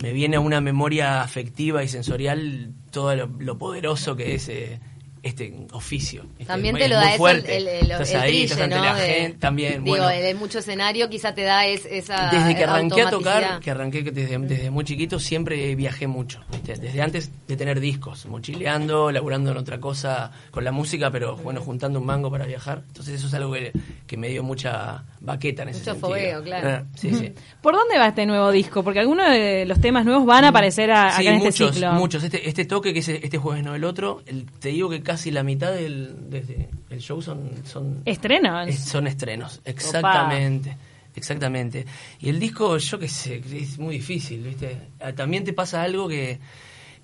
me 0.00 0.12
viene 0.12 0.36
a 0.36 0.40
una 0.40 0.60
memoria 0.60 1.22
afectiva 1.22 1.82
y 1.82 1.88
sensorial 1.88 2.72
todo 2.90 3.14
lo, 3.14 3.58
poderoso 3.58 4.16
que 4.16 4.34
es 4.34 4.48
eh, 4.48 4.80
este 5.22 5.54
oficio. 5.72 6.22
¿viste? 6.38 6.46
También 6.46 6.76
Es 6.76 6.82
te 6.82 6.88
lo 6.88 6.96
da 6.96 7.14
eso 7.14 7.28
el, 7.28 7.46
el, 7.46 7.68
el, 7.68 7.90
estás 7.92 8.10
el 8.10 8.16
ahí, 8.20 8.28
trille, 8.30 8.44
estás 8.44 8.60
ante 8.60 8.76
¿no? 8.76 8.84
la 8.84 8.94
De- 8.96 9.06
gente, 9.14 9.38
también. 9.38 9.84
Digo, 9.84 9.96
bueno, 9.96 10.08
de 10.08 10.34
mucho 10.34 10.58
escenario 10.58 11.08
quizá 11.08 11.32
te 11.34 11.42
da 11.42 11.64
es, 11.66 11.86
esa 11.86 12.28
desde 12.30 12.56
que 12.56 12.64
arranqué 12.64 13.02
a 13.02 13.10
tocar, 13.10 13.60
que 13.60 13.70
arranqué 13.70 14.02
desde, 14.02 14.38
desde 14.38 14.70
muy 14.70 14.84
chiquito, 14.84 15.18
siempre 15.20 15.74
viajé 15.76 16.06
mucho. 16.08 16.40
¿viste? 16.50 16.74
Desde 16.76 17.00
antes 17.02 17.30
de 17.46 17.56
tener 17.56 17.78
discos, 17.78 18.26
mochileando, 18.26 19.10
laburando 19.12 19.50
en 19.52 19.56
otra 19.58 19.78
cosa 19.80 20.30
con 20.50 20.64
la 20.64 20.72
música, 20.72 21.10
pero 21.10 21.36
bueno, 21.36 21.60
juntando 21.60 22.00
un 22.00 22.06
mango 22.06 22.30
para 22.30 22.44
viajar. 22.46 22.82
Entonces 22.88 23.14
eso 23.14 23.28
es 23.28 23.34
algo 23.34 23.52
que, 23.52 23.72
que 24.06 24.16
me 24.16 24.28
dio 24.28 24.42
mucha 24.42 25.04
baqueta 25.20 25.62
en 25.62 25.68
ese 25.70 25.78
Mucho 25.80 25.90
sentido. 25.92 26.08
fogueo, 26.08 26.42
claro. 26.42 26.68
Ah, 26.68 26.82
sí, 26.96 27.14
sí. 27.14 27.32
¿Por 27.60 27.74
dónde 27.74 27.96
va 27.98 28.08
este 28.08 28.26
nuevo 28.26 28.50
disco? 28.50 28.82
Porque 28.82 28.98
algunos 28.98 29.28
de 29.30 29.64
los 29.66 29.80
temas 29.80 30.04
nuevos 30.04 30.26
van 30.26 30.44
a 30.44 30.48
aparecer 30.48 30.90
a- 30.90 31.12
Sí, 31.12 31.22
acá 31.22 31.30
en 31.30 31.38
muchos, 31.38 31.60
este 31.60 31.72
ciclo. 31.74 31.92
muchos. 31.92 32.24
Este, 32.24 32.48
este 32.48 32.64
toque 32.64 32.92
que 32.92 32.98
es 33.00 33.08
este 33.08 33.38
jueves 33.38 33.62
no 33.64 33.74
el 33.74 33.84
otro, 33.84 34.22
el- 34.26 34.46
te 34.58 34.70
digo 34.70 34.90
que 34.90 35.02
casi 35.12 35.30
la 35.30 35.42
mitad 35.42 35.72
del, 35.72 36.30
desde 36.30 36.70
el 36.88 37.00
show 37.00 37.20
son, 37.20 37.50
son, 37.64 38.00
Estrenos. 38.06 38.68
es- 38.68 38.84
son 38.84 39.06
estrenos. 39.06 39.60
Exactamente. 39.64 40.76
Exactamente. 41.14 41.84
Y 42.20 42.30
el 42.30 42.40
disco, 42.40 42.78
yo 42.78 42.98
qué 42.98 43.08
sé, 43.08 43.42
es 43.52 43.78
muy 43.78 43.96
difícil, 43.96 44.42
¿viste? 44.42 44.88
Ah, 45.00 45.12
También 45.12 45.44
te 45.44 45.52
pasa 45.52 45.82
algo 45.82 46.08
que, 46.08 46.40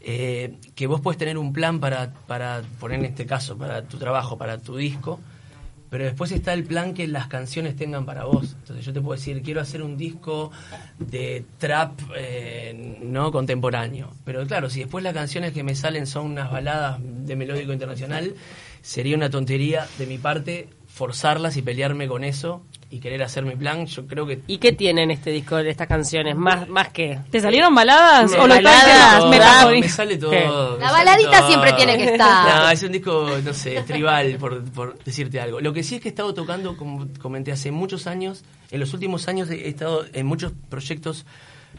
eh, 0.01 0.55
que 0.75 0.87
vos 0.87 1.03
puedes 1.03 1.19
tener 1.19 1.37
un 1.37 1.53
plan 1.53 1.79
para, 1.81 2.15
para 2.27 2.63
poner 2.81 3.01
en 3.01 3.05
este 3.05 3.27
caso, 3.27 3.59
para 3.59 3.83
tu 3.83 3.99
trabajo, 3.99 4.39
para 4.39 4.57
tu 4.57 4.77
disco, 4.77 5.21
pero 5.91 6.05
después 6.05 6.33
está 6.33 6.53
el 6.53 6.65
plan 6.65 6.95
que 6.95 7.07
las 7.07 7.29
canciones 7.29 7.77
tengan 7.77 8.05
para 8.05 8.25
vos. 8.25 8.57
Entonces 8.61 8.85
yo 8.85 8.93
te 8.93 9.01
puedo 9.01 9.19
decir, 9.19 9.43
quiero 9.43 9.61
hacer 9.61 9.83
un 9.83 9.97
disco 9.97 10.51
de 10.99 11.45
trap 11.59 11.99
eh, 12.17 12.99
no 13.03 13.33
contemporáneo. 13.33 14.13
Pero 14.25 14.47
claro, 14.47 14.69
si 14.71 14.81
después 14.81 15.03
las 15.03 15.15
canciones 15.15 15.53
que 15.53 15.63
me 15.63 15.75
salen 15.75 16.07
son 16.07 16.27
unas 16.27 16.51
baladas 16.51 16.99
de 17.03 17.37
melódico 17.37 17.73
internacional, 17.73 18.35
sería 18.83 19.17
una 19.17 19.31
tontería 19.31 19.87
de 19.99 20.07
mi 20.07 20.19
parte 20.19 20.69
forzarlas 20.99 21.57
y 21.57 21.63
pelearme 21.63 22.09
con 22.09 22.25
eso 22.25 22.61
y 22.91 22.99
querer 22.99 23.23
hacer 23.23 23.45
mi 23.45 23.55
plan. 23.55 23.87
Yo 23.87 24.05
creo 24.09 24.27
que 24.27 24.41
¿Y 24.49 24.59
qué 24.59 24.73
tienen 24.73 25.13
este 25.13 25.31
disco 25.31 25.55
de 25.57 25.71
estas 25.71 25.87
canciones? 25.87 26.35
Más, 26.35 26.69
más 26.69 26.89
que. 26.89 27.21
¿Te 27.31 27.41
salieron 27.41 27.73
baladas? 27.73 28.33
Me- 28.33 28.39
¿O 28.39 28.49
lo 28.49 28.55
baladas, 28.57 29.19
todo, 29.21 29.31
me 29.31 29.81
me 29.81 29.89
sale 29.89 30.17
todo. 30.17 30.33
La 30.79 30.91
sale 30.91 31.05
baladita 31.05 31.39
todo. 31.39 31.47
siempre 31.49 31.73
tiene 31.75 31.97
que 31.97 32.05
estar. 32.13 32.49
No, 32.65 32.71
es 32.71 32.83
un 32.83 32.91
disco, 32.93 33.29
no 33.45 33.55
sé, 33.55 33.81
tribal, 33.87 34.37
por, 34.41 34.65
por 34.65 34.99
decirte 35.05 35.41
algo. 35.41 35.61
Lo 35.61 35.73
que 35.73 35.85
sí 35.85 35.95
es 35.95 36.01
que 36.01 36.09
he 36.09 36.11
estado 36.11 36.35
tocando, 36.35 36.77
como 36.77 37.07
comenté, 37.23 37.53
hace 37.53 37.71
muchos 37.71 38.09
años, 38.09 38.43
en 38.73 38.81
los 38.81 38.93
últimos 38.93 39.29
años 39.29 39.49
he 39.51 39.69
estado 39.69 40.05
en 40.13 40.27
muchos 40.27 40.53
proyectos 40.69 41.25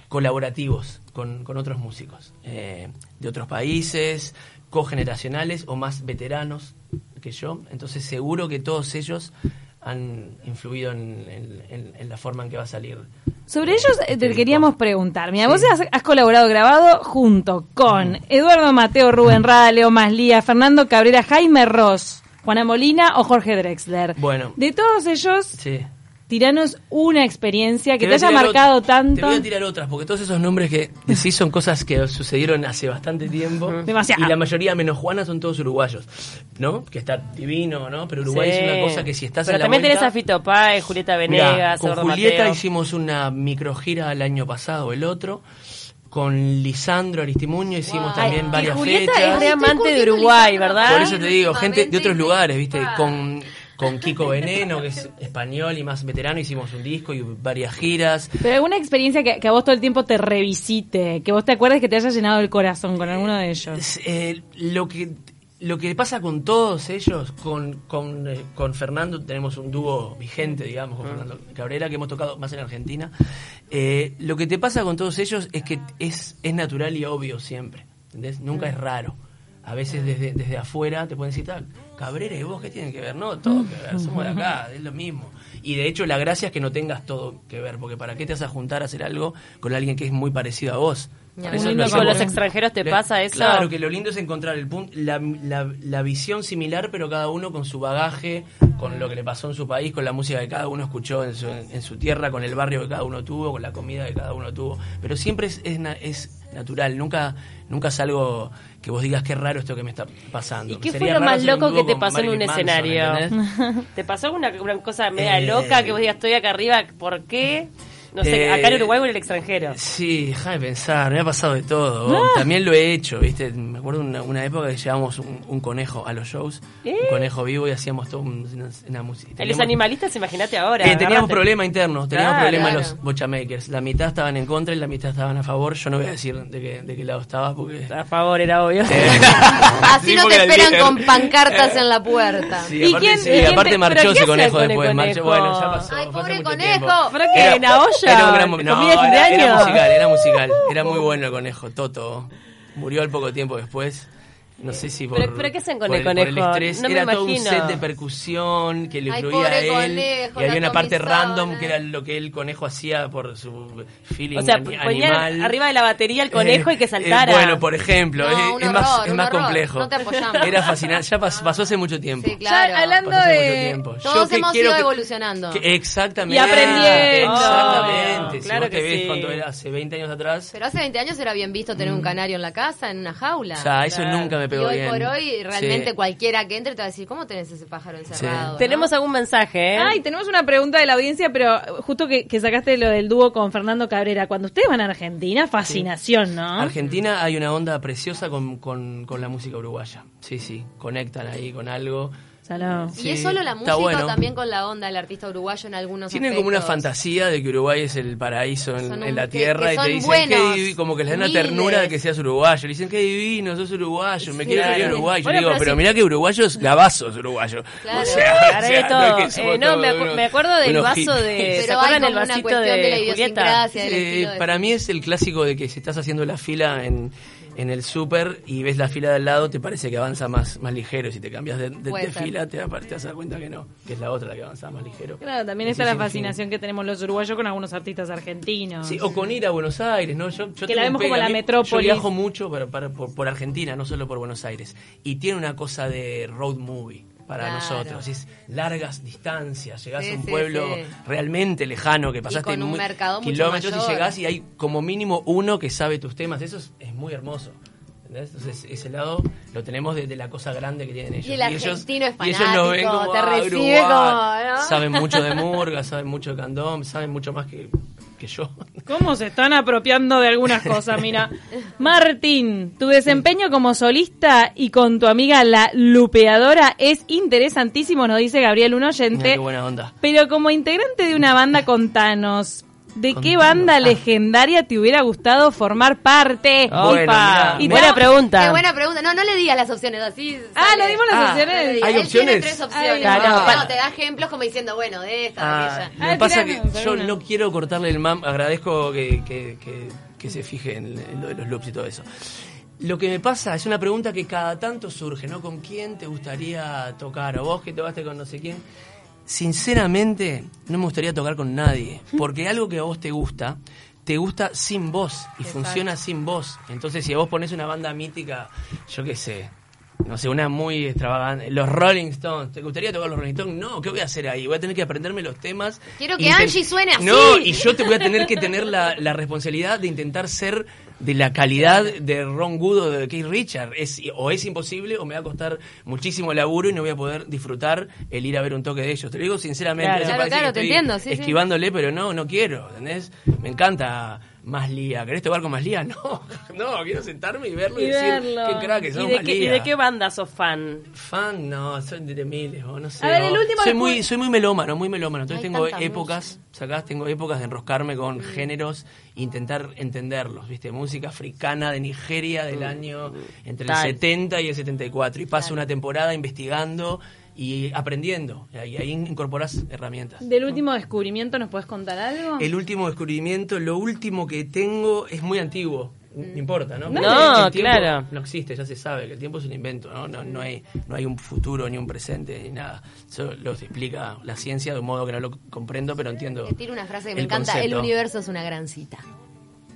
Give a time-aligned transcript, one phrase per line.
[0.07, 2.89] colaborativos con, con otros músicos eh,
[3.19, 4.35] de otros países,
[4.69, 6.75] cogeneracionales o más veteranos
[7.21, 7.61] que yo.
[7.71, 9.33] Entonces seguro que todos ellos
[9.81, 12.97] han influido en, en- en- en la forma en que va a salir.
[13.45, 14.37] Sobre ellos eh, este te disco.
[14.37, 15.31] queríamos preguntar.
[15.31, 15.51] Mira, Sí.
[15.51, 21.23] vos has, has colaborado grabado junto con Eduardo Mateo, Rubén Rada, Leo Maslía, Fernando Cabrera,
[21.23, 24.15] Jaime Ross, Juana Molina o Jorge Drexler.
[24.17, 24.53] Bueno.
[24.55, 25.79] De todos ellos, Sí.
[26.29, 29.25] Tiranos una experiencia que te, haya marcado ot- Te tanto.
[29.27, 32.87] voy a tirar otras, porque todos esos nombres que decís son cosas que sucedieron hace
[32.87, 33.69] bastante tiempo.
[33.83, 34.23] Demasiado.
[34.23, 36.05] Y la mayoría, menos Juana, son todos uruguayos.
[36.59, 36.85] ¿No?
[36.85, 38.07] Que está divino, ¿no?
[38.07, 38.57] Pero Uruguay Sí.
[38.59, 40.83] es una cosa que si estás Pero en la también vuelta- tenés a Fito Páez,
[40.83, 42.53] Julieta Mirá, Venegas, con Eduardo Julieta Mateo.
[42.53, 45.41] hicimos una microgira el año pasado, el otro.
[46.09, 49.33] Con Lisandro Aristimuño hicimos también varias Julieta fechas.
[49.35, 50.91] es re amante de Uruguay, ¿verdad?
[50.93, 52.81] Por eso te digo, gente de otros lugares, ¿viste?
[52.97, 53.43] Con,
[53.79, 58.29] con Kiko Veneno, que es español y más veterano, hicimos un disco y varias giras.
[58.41, 61.53] Pero alguna experiencia que, que a vos todo el tiempo te revisite, que vos te
[61.53, 63.97] acuerdes que te haya llenado el corazón con alguno de ellos.
[64.05, 65.13] Eh, lo que
[65.61, 70.63] lo que pasa con todos ellos, con, con, eh, con Fernando, tenemos un dúo vigente,
[70.65, 73.11] digamos, con Fernando Cabrera, que hemos tocado más en Argentina.
[73.69, 77.39] Eh, lo que te pasa con todos ellos es que es, es natural y obvio
[77.39, 78.39] siempre, ¿entendés?
[78.41, 79.15] Nunca es raro.
[79.63, 81.61] A veces desde, desde afuera te pueden decir, "Ah,
[81.99, 83.13] Cabrera y vos, ¿qué tienen que ver?
[83.13, 85.29] No, todo que ver, somos de acá, es lo mismo.
[85.61, 88.25] Y de hecho la gracia es que no tengas todo que ver, porque ¿para qué
[88.25, 91.09] te vas a juntar a hacer algo con alguien que es muy parecido a vos?
[91.41, 93.35] Ya, eso lindo lo ¿Y con los extranjeros te pasa eso?
[93.35, 97.29] Claro, que lo lindo es encontrar el punto, la, la- la visión similar, pero cada
[97.29, 98.43] uno con su bagaje,
[98.79, 101.23] con lo que le pasó en su país, con la música que cada uno escuchó
[101.23, 104.05] en su, en su tierra, con el barrio que cada uno tuvo, con la comida
[104.07, 104.77] que cada uno tuvo.
[105.01, 107.35] Pero siempre es, es, na- es natural, nunca,
[107.69, 110.73] nunca es algo que vos digas qué raro esto que me está pasando.
[110.73, 113.17] ¿Y qué Sería fue lo más loco que te pasó en un Manson, escenario?
[113.17, 113.85] ¿entendés?
[113.95, 117.21] ¿Te pasó una, una cosa media Eh, loca que vos digas, estoy acá arriba, ¿por
[117.23, 117.67] qué?
[118.13, 119.73] No sé, Eh, acá en Uruguay o en el extranjero.
[119.75, 122.21] Sí, déjame pensar, me ha pasado de todo.
[122.35, 123.51] También lo he hecho, ¿viste?
[123.51, 126.95] Me acuerdo una, una época que llevábamos un, un conejo a los shows, ¿Eh?
[127.03, 129.45] un conejo vivo y hacíamos todo un- una, una música.
[129.45, 130.85] Los animalistas, imagínate ahora.
[130.91, 132.45] Eh, teníamos problemas internos, teníamos Claro.
[132.47, 132.89] problemas Claro.
[132.89, 133.67] los bochamakers.
[133.69, 135.73] La mitad estaban en contra y la mitad estaban a favor.
[135.75, 137.87] Yo no voy a decir de qué, de qué lado estaba porque...
[137.93, 138.83] A favor, era obvio.
[139.83, 140.81] Así Sí, no te esperan líder.
[140.81, 142.63] con pancartas en la puerta.
[142.63, 144.89] Sí, ¿Y aparte, quién- sí, y quién aparte te- marchó ese conejo después.
[144.89, 144.93] conejo?
[144.95, 145.95] marchó- bueno, ya pasó.
[145.95, 146.77] Ay, pobre conejo.
[146.79, 146.93] tiempo.
[147.11, 147.41] ¿Pero qué?
[147.41, 147.55] Era-
[148.03, 150.51] Era un gran mo- no, ¿Comida de fin de era, musical, era musical.
[150.71, 152.29] Era muy bueno el conejo, Toto.
[152.75, 154.07] Murió al poco tiempo después.
[154.61, 156.49] No sé si por, Pero- pero ¿qué hacen con por el por el conejo?
[156.51, 156.81] estrés.
[156.81, 157.49] No me era todo un imagino.
[157.49, 159.67] set de percusión que le Ay, incluía a él.
[159.69, 163.85] conejo, y había una parte random que era lo que el conejo hacía por su
[164.03, 165.41] feeling O sea, ani- ponían animal.
[165.45, 167.31] arriba de la batería el conejo Eh, y que eh, saltara.
[167.33, 169.41] bueno, por ejemplo, No, es, un es más, horror, es más horror.
[169.43, 169.79] complejo.
[169.79, 170.47] No te apoyamos.
[170.47, 171.07] Era fascinante.
[171.07, 172.27] Ya pas- pasó hace mucho tiempo.
[172.29, 172.73] Sí, claro.
[172.73, 173.95] Ya, hablando Pasó hace de- mucho tiempo.
[174.03, 175.51] Todos Yo hemos ido que- evolucionando.
[175.51, 176.35] que- exactamente.
[176.35, 177.33] Y aprendiendo.
[177.33, 178.39] Exactamente.
[178.39, 179.07] Claro si vos te que ves sí.
[179.07, 180.49] cuando era hace 20 años atrás.
[180.51, 183.13] Pero hace 20 años era bien visto tener un canario en la casa, en una
[183.13, 183.55] jaula.
[183.55, 184.17] O sea, eso Claro.
[184.17, 184.89] nunca me y pegó hoy bien.
[184.89, 185.95] por hoy, realmente Sí.
[185.95, 188.53] cualquiera que entre te va a decir, ¿cómo tenés ese pájaro encerrado?
[188.53, 188.57] no?
[188.57, 189.77] Tenemos algún mensaje, ¿eh?
[189.77, 193.31] Ay, tenemos una pregunta de la audiencia, pero justo que, que sacaste lo del dúo
[193.31, 194.27] con Fernando Cabrera.
[194.27, 196.61] Cuando ustedes van a Argentina, fascinación, ¿no?
[196.61, 200.03] Argentina hay una onda preciosa con, con, con la música uruguaya.
[200.19, 202.11] Sí, sí, conectan ahí con algo.
[202.49, 202.87] Salado.
[202.97, 205.75] ¿Y Sí, es solo la música o también con la onda del artista uruguayo en
[205.75, 209.75] algunos Tienen como una fantasía de que Uruguay es el paraíso en, la tierra que
[209.75, 212.63] y te dicen buenos, que como que les dan una ternura de que seas uruguayo.
[212.63, 214.49] Le dicen que divino, sos uruguayo, me Sí.
[214.49, 214.87] quiero ir a.
[214.87, 215.21] Uruguay.
[215.21, 217.63] Yo Bueno, digo, pero pero mirá que uruguayo es gabazo, es uruguyo.
[217.83, 218.01] Claro.
[218.01, 220.25] O sea, Claro, o sea, de no es que Eh, no, me, acu- unos- me
[220.25, 221.57] acuerdo del vaso de...
[221.61, 223.67] ¿Se Pero acuerdan el vasito cuestión de la Julieta?
[223.67, 227.11] del Eh, para mí es el clásico de que si estás haciendo la fila en,
[227.55, 230.59] en el súper y ves la fila de al lado, te parece que avanza más,
[230.61, 231.11] más ligero.
[231.11, 231.69] Si te cambias de,
[232.11, 234.83] fila, te, te dar cuenta que no, que es la otra la que avanza más
[234.83, 235.17] ligero.
[235.17, 238.87] Claro, también está la fascinación que tenemos los uruguayos con algunos artistas argentinos.
[238.87, 240.29] Sí, o con ir a Buenos Aires, ¿no?
[240.29, 241.71] Yo, yo Que la vemos como la metrópolis.
[241.71, 244.75] Yo viajo mucho para- para- por, por Argentina, no solo por Buenos Aires.
[245.03, 247.59] Y tiene una cosa de road movie para Claro.
[247.59, 248.07] nosotros.
[248.07, 250.81] Es largas distancias, llegás Sí, a un sí, pueblo sí.
[251.05, 254.81] realmente lejano que pasaste con un muy- mercado mucho kilómetros y llegás y hay como
[254.81, 256.41] mínimo uno que sabe tus temas.
[256.41, 257.51] Eso es, es muy hermoso.
[258.07, 258.31] ¿entendés?
[258.33, 259.21] Entonces, ese lado
[259.53, 261.27] lo tenemos de, de la cosa grande que tienen ellos.
[261.27, 263.81] Y el argentino es y ellos ven fanático, como, te "Ah, recibe Uruguay".
[263.83, 264.67] como, ¿no?
[264.67, 267.69] Saben mucho de Murga, saben mucho de Candom, saben mucho más que,
[268.19, 268.51] que yo.
[268.85, 271.01] ¿Cómo se están apropiando de algunas cosas?
[271.01, 271.29] Mira,
[271.79, 278.41] Martín, tu desempeño como solista y con tu amiga la lupeadora es interesantísimo, nos dice
[278.41, 279.33] Gabriel, un Mira oyente.
[279.33, 279.93] qué buena onda.
[280.01, 283.79] Pero como integrante de una banda, contanos, ¿de qué banda Ah.
[283.79, 286.67] legendaria te hubiera gustado formar parte?
[286.69, 287.79] Bueno, mirá, Y mirá.
[287.81, 288.43] Buena pregunta.
[288.43, 289.01] Qué buena pregunta.
[289.01, 290.39] No, no le digas las opciones así.
[290.55, 290.75] Ah.
[290.77, 291.79] ¿le dimos las Ah, opciones?
[291.79, 291.85] No.
[291.85, 292.09] ¿Hay Él opciones?
[292.09, 292.91] tiene tres opciones.
[292.91, 295.89] Ay, no, no, te da ejemplos como diciendo, bueno, de esta, de Ah, aquella.
[295.89, 299.87] lo que Ah, pasa que yo no quiero cortarle el mam, agradezco que, que- que-
[300.17, 302.03] que se fije en, en lo de los loops y todo eso.
[302.81, 305.41] Lo que me pasa es una pregunta que cada tanto surge, ¿no?
[305.41, 307.37] ¿Con quién te gustaría tocar?
[307.39, 308.57] O vos que tocaste con no sé quién.
[309.29, 313.59] Sinceramente, no me gustaría tocar con nadie, porque algo que a vos te gusta,
[314.03, 316.57] te gusta sin voz y funciona sin voz.
[316.67, 318.49] Entonces, si vos pones una banda mítica,
[318.89, 319.51] yo qué sé,
[320.05, 323.55] no sé, una muy extravagante, los Rolling Stones, ¿te gustaría tocar los Rolling Stones?
[323.55, 324.47] No, ¿qué voy a hacer ahí?
[324.47, 325.81] Voy a tener que aprenderme los temas.
[325.97, 327.05] Quiero que Angie suene así.
[327.05, 330.65] No, y yo te voy a tener que tener la, la responsabilidad de intentar ser
[330.99, 333.73] de la calidad de Ron Good o de Keith Richard.
[333.75, 336.95] Es, o es imposible o me va a costar muchísimo laburo y no voy a
[336.95, 339.11] poder disfrutar el ir a ver un toque de ellos.
[339.11, 340.03] Te lo digo sinceramente.
[340.03, 340.27] Claro.
[340.27, 341.21] Claro, te entiendo, sí, sí.
[341.21, 343.11] esquivándole, pero no, no quiero, ¿entendés?
[343.41, 345.05] Me encanta más Lía.
[345.05, 345.83] ¿Querés tocar con más Lía?
[346.53, 348.41] No, no, quiero sentarme y verlo y, Y decir, verlo.
[348.59, 349.51] qué crack que ¿Y son de, qué, y Lía.
[349.53, 350.79] de qué banda sos fan?
[350.93, 353.05] Fan, no, soy de miles, o no sé.
[353.05, 355.23] A ver, el último soy muy, soy muy melómano, muy melómano.
[355.23, 360.71] Entonces Hay tengo épocas, sacás, tengo épocas de enroscarme con géneros e intentar entenderlos, ¿viste?
[360.71, 363.13] Música africana de Nigeria del año
[363.45, 363.85] entre Tal.
[363.87, 365.21] el 70 y el 74.
[365.21, 366.99] Y paso una temporada investigando
[367.39, 368.49] y aprendiendo.
[368.51, 370.27] Y ahí incorporás herramientas.
[370.27, 372.37] Del último descubrimiento, ¿nos puedes contar algo?
[372.41, 375.93] El último descubrimiento, lo último que tengo es muy antiguo.
[376.13, 376.89] No importa, ¿no?
[376.89, 378.07] No, claro.
[378.11, 380.09] No existe, ya se sabe que el tiempo es un invento, ¿no?
[380.09, 382.83] No, no, hay, no hay un futuro, ni un presente, ni nada.
[383.07, 386.43] Eso lo explica la ciencia de un modo que no lo comprendo, pero entiendo.
[386.43, 387.61] Te tiro una frase que me encanta.
[387.61, 388.97] El universo es una gran cita.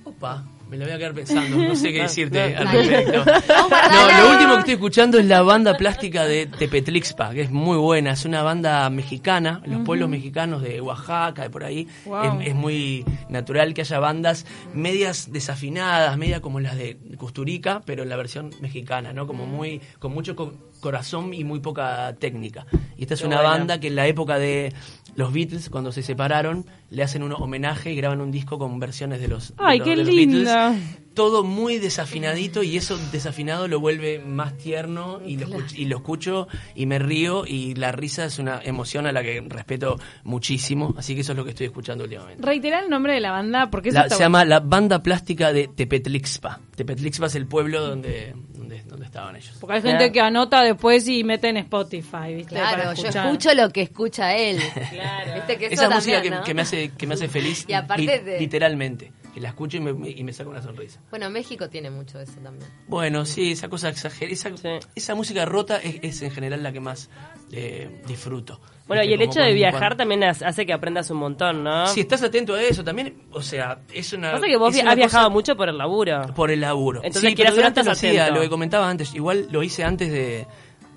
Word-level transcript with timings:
Opa, 0.04 0.44
me 0.74 0.80
lo 0.80 0.84
voy 0.86 0.94
a 0.94 0.98
quedar 0.98 1.14
pensando, 1.14 1.56
no 1.56 1.74
sé 1.76 1.92
qué 1.92 2.02
decirte 2.02 2.56
al 2.56 2.68
respecto. 2.68 3.24
No, 3.24 4.22
lo 4.22 4.30
último 4.32 4.52
que 4.54 4.58
estoy 4.60 4.74
escuchando 4.74 5.18
es 5.18 5.26
la 5.26 5.42
banda 5.42 5.76
plástica 5.76 6.24
de 6.24 6.46
Tepetlixpa, 6.46 7.30
que 7.32 7.42
es 7.42 7.50
muy 7.50 7.76
buena, 7.76 8.12
es 8.12 8.24
una 8.24 8.42
banda 8.42 8.88
mexicana, 8.90 9.60
los 9.66 9.82
pueblos 9.82 10.08
mexicanos 10.08 10.62
de 10.62 10.80
Oaxaca, 10.80 11.42
de 11.42 11.50
por 11.50 11.64
ahí, 11.64 11.86
Wow. 12.04 12.40
es, 12.40 12.48
es 12.48 12.54
muy 12.54 13.04
natural 13.28 13.72
que 13.74 13.82
haya 13.82 13.98
bandas 13.98 14.46
medias 14.74 15.32
desafinadas, 15.32 16.16
media 16.18 16.40
como 16.40 16.60
las 16.60 16.76
de 16.76 16.96
Custurica, 17.16 17.82
pero 17.84 18.02
en 18.02 18.08
la 18.08 18.16
versión 18.16 18.50
mexicana, 18.60 19.12
¿no? 19.12 19.26
Como 19.26 19.46
muy, 19.46 19.80
con 19.98 20.12
mucho 20.12 20.34
co- 20.36 20.54
corazón 20.80 21.32
y 21.32 21.44
muy 21.44 21.60
poca 21.60 22.14
técnica. 22.18 22.66
Y 22.98 23.02
esta 23.02 23.14
es 23.14 23.20
Qué 23.20 23.26
una 23.26 23.40
banda 23.40 23.80
que 23.80 23.86
en 23.88 23.96
la 23.96 24.06
época 24.06 24.38
de 24.38 24.72
los 25.16 25.32
Beatles 25.32 25.70
cuando 25.70 25.92
se 25.92 26.02
separaron 26.02 26.66
le 26.90 27.02
hacen 27.02 27.22
un 27.22 27.32
homenaje 27.32 27.92
y 27.92 27.96
graban 27.96 28.20
un 28.20 28.30
disco 28.30 28.58
con 28.58 28.78
versiones 28.80 29.20
de 29.20 29.28
los, 29.28 29.48
de 29.50 29.54
Ay, 29.58 29.78
los- 29.78 29.84
qué 29.84 29.90
de 29.96 30.04
los 30.04 30.14
linda. 30.14 30.70
Beatles. 30.70 30.98
Todo 31.14 31.44
muy 31.44 31.78
desafinadito 31.78 32.62
y 32.64 32.76
eso 32.76 32.98
desafinado 33.12 33.68
lo 33.68 33.78
vuelve 33.80 34.18
más 34.18 34.56
tierno 34.58 35.20
y 35.24 35.36
lo, 35.36 35.46
escuch- 35.46 35.76
y 35.78 35.84
lo 35.84 35.96
escucho 35.98 36.48
y 36.74 36.86
me 36.86 36.98
río 36.98 37.44
y 37.46 37.74
la 37.74 37.92
risa 37.92 38.24
es 38.24 38.38
una 38.40 38.60
emoción 38.64 39.06
a 39.06 39.12
la 39.12 39.22
que 39.22 39.40
respeto 39.48 39.98
muchísimo, 40.24 40.94
así 40.98 41.14
que 41.14 41.20
eso 41.20 41.32
es 41.32 41.38
lo 41.38 41.44
que 41.44 41.50
estoy 41.50 41.66
escuchando 41.66 42.04
últimamente. 42.04 42.44
Reitera 42.44 42.80
el 42.80 42.90
nombre 42.90 43.14
de 43.14 43.20
la 43.20 43.30
banda 43.30 43.70
porque 43.70 43.90
eso 43.90 43.98
La- 43.98 44.04
está 44.06 44.16
se 44.16 44.22
bueno. 44.24 44.38
llama 44.38 44.44
la 44.44 44.60
banda 44.60 45.02
plástica 45.02 45.52
de 45.52 45.68
Tepetlixpa. 45.68 46.60
Tepetlixpa 46.74 47.26
es 47.26 47.34
el 47.36 47.46
pueblo 47.46 47.80
donde, 47.80 48.34
donde, 48.54 48.82
donde 48.82 49.06
estaban 49.06 49.36
ellos. 49.36 49.56
Porque 49.60 49.76
hay 49.76 49.82
gente 49.82 50.10
que 50.10 50.20
anota 50.20 50.62
después 50.62 51.06
y 51.06 51.22
mete 51.22 51.48
en 51.48 51.58
Spotify, 51.58 52.34
¿viste? 52.34 52.56
Claro, 52.56 52.76
Para 52.78 52.94
yo 52.94 53.06
escucho 53.08 53.54
lo 53.54 53.70
que 53.70 53.82
escucha 53.82 54.34
él. 54.36 54.58
Claro. 54.90 55.34
Viste 55.34 55.58
que 55.58 55.66
eso 55.66 55.74
Esa 55.74 55.90
música 55.94 56.20
que, 56.22 56.30
¿no? 56.30 56.42
que 56.42 56.54
me 56.54 56.62
hace 56.62 56.90
que 56.90 57.06
me 57.06 57.14
hace 57.14 57.28
feliz 57.28 57.64
Y 57.68 57.72
aparte 57.72 58.02
li- 58.02 58.24
de- 58.24 58.40
literalmente 58.40 59.12
que 59.34 59.40
la 59.40 59.48
escucho 59.48 59.76
y 59.76 59.80
me, 59.80 60.10
y 60.10 60.22
me 60.22 60.32
saca 60.32 60.48
una 60.48 60.62
sonrisa 60.62 61.00
Bueno, 61.10 61.28
México 61.28 61.68
tiene 61.68 61.90
mucho 61.90 62.18
de 62.18 62.24
eso 62.24 62.34
también. 62.42 62.70
bueno 62.86 63.24
sí 63.26 63.50
esa 63.52 63.68
cosa 63.68 63.88
exagerada 63.88 64.32
esa, 64.32 64.56
Sí. 64.56 64.86
esa 64.94 65.14
música 65.16 65.44
rota 65.44 65.78
es, 65.78 65.98
es 66.02 66.22
en 66.22 66.30
general 66.30 66.62
la 66.62 66.72
que 66.72 66.78
más 66.80 67.10
eh, 67.52 68.00
disfruto 68.06 68.60
Bueno, 68.86 69.02
y 69.02 69.12
el 69.12 69.20
hecho 69.22 69.40
de 69.40 69.52
viajar 69.52 69.80
cuando- 69.80 69.96
también 69.96 70.24
hace 70.24 70.64
que 70.64 70.72
aprendas 70.72 71.10
un 71.10 71.16
montón, 71.18 71.64
¿no? 71.64 71.86
si 71.88 72.00
estás 72.00 72.22
atento 72.22 72.54
a 72.54 72.62
eso 72.62 72.84
también 72.84 73.24
o 73.32 73.42
sea 73.42 73.80
es 73.92 74.12
una 74.12 74.32
Pasa 74.32 74.46
que 74.46 74.56
vos 74.56 74.72
vi- 74.72 74.80
has 74.80 74.94
viajado 74.96 75.24
cosa- 75.26 75.32
mucho 75.32 75.56
por 75.56 75.68
el 75.68 75.76
laburo. 75.78 76.22
por 76.36 76.50
el 76.52 76.60
laburo. 76.60 77.00
Entonces, 77.02 77.30
sí, 77.30 77.34
quieras 77.34 77.54
pero 77.54 77.66
antes 77.66 77.84
lo 77.84 77.92
hacía, 77.92 78.30
lo 78.30 78.40
que 78.40 78.48
comentaba 78.48 78.88
antes, 78.88 79.14
igual 79.14 79.48
lo 79.50 79.62
hice 79.64 79.82
antes 79.84 80.10
de, 80.12 80.46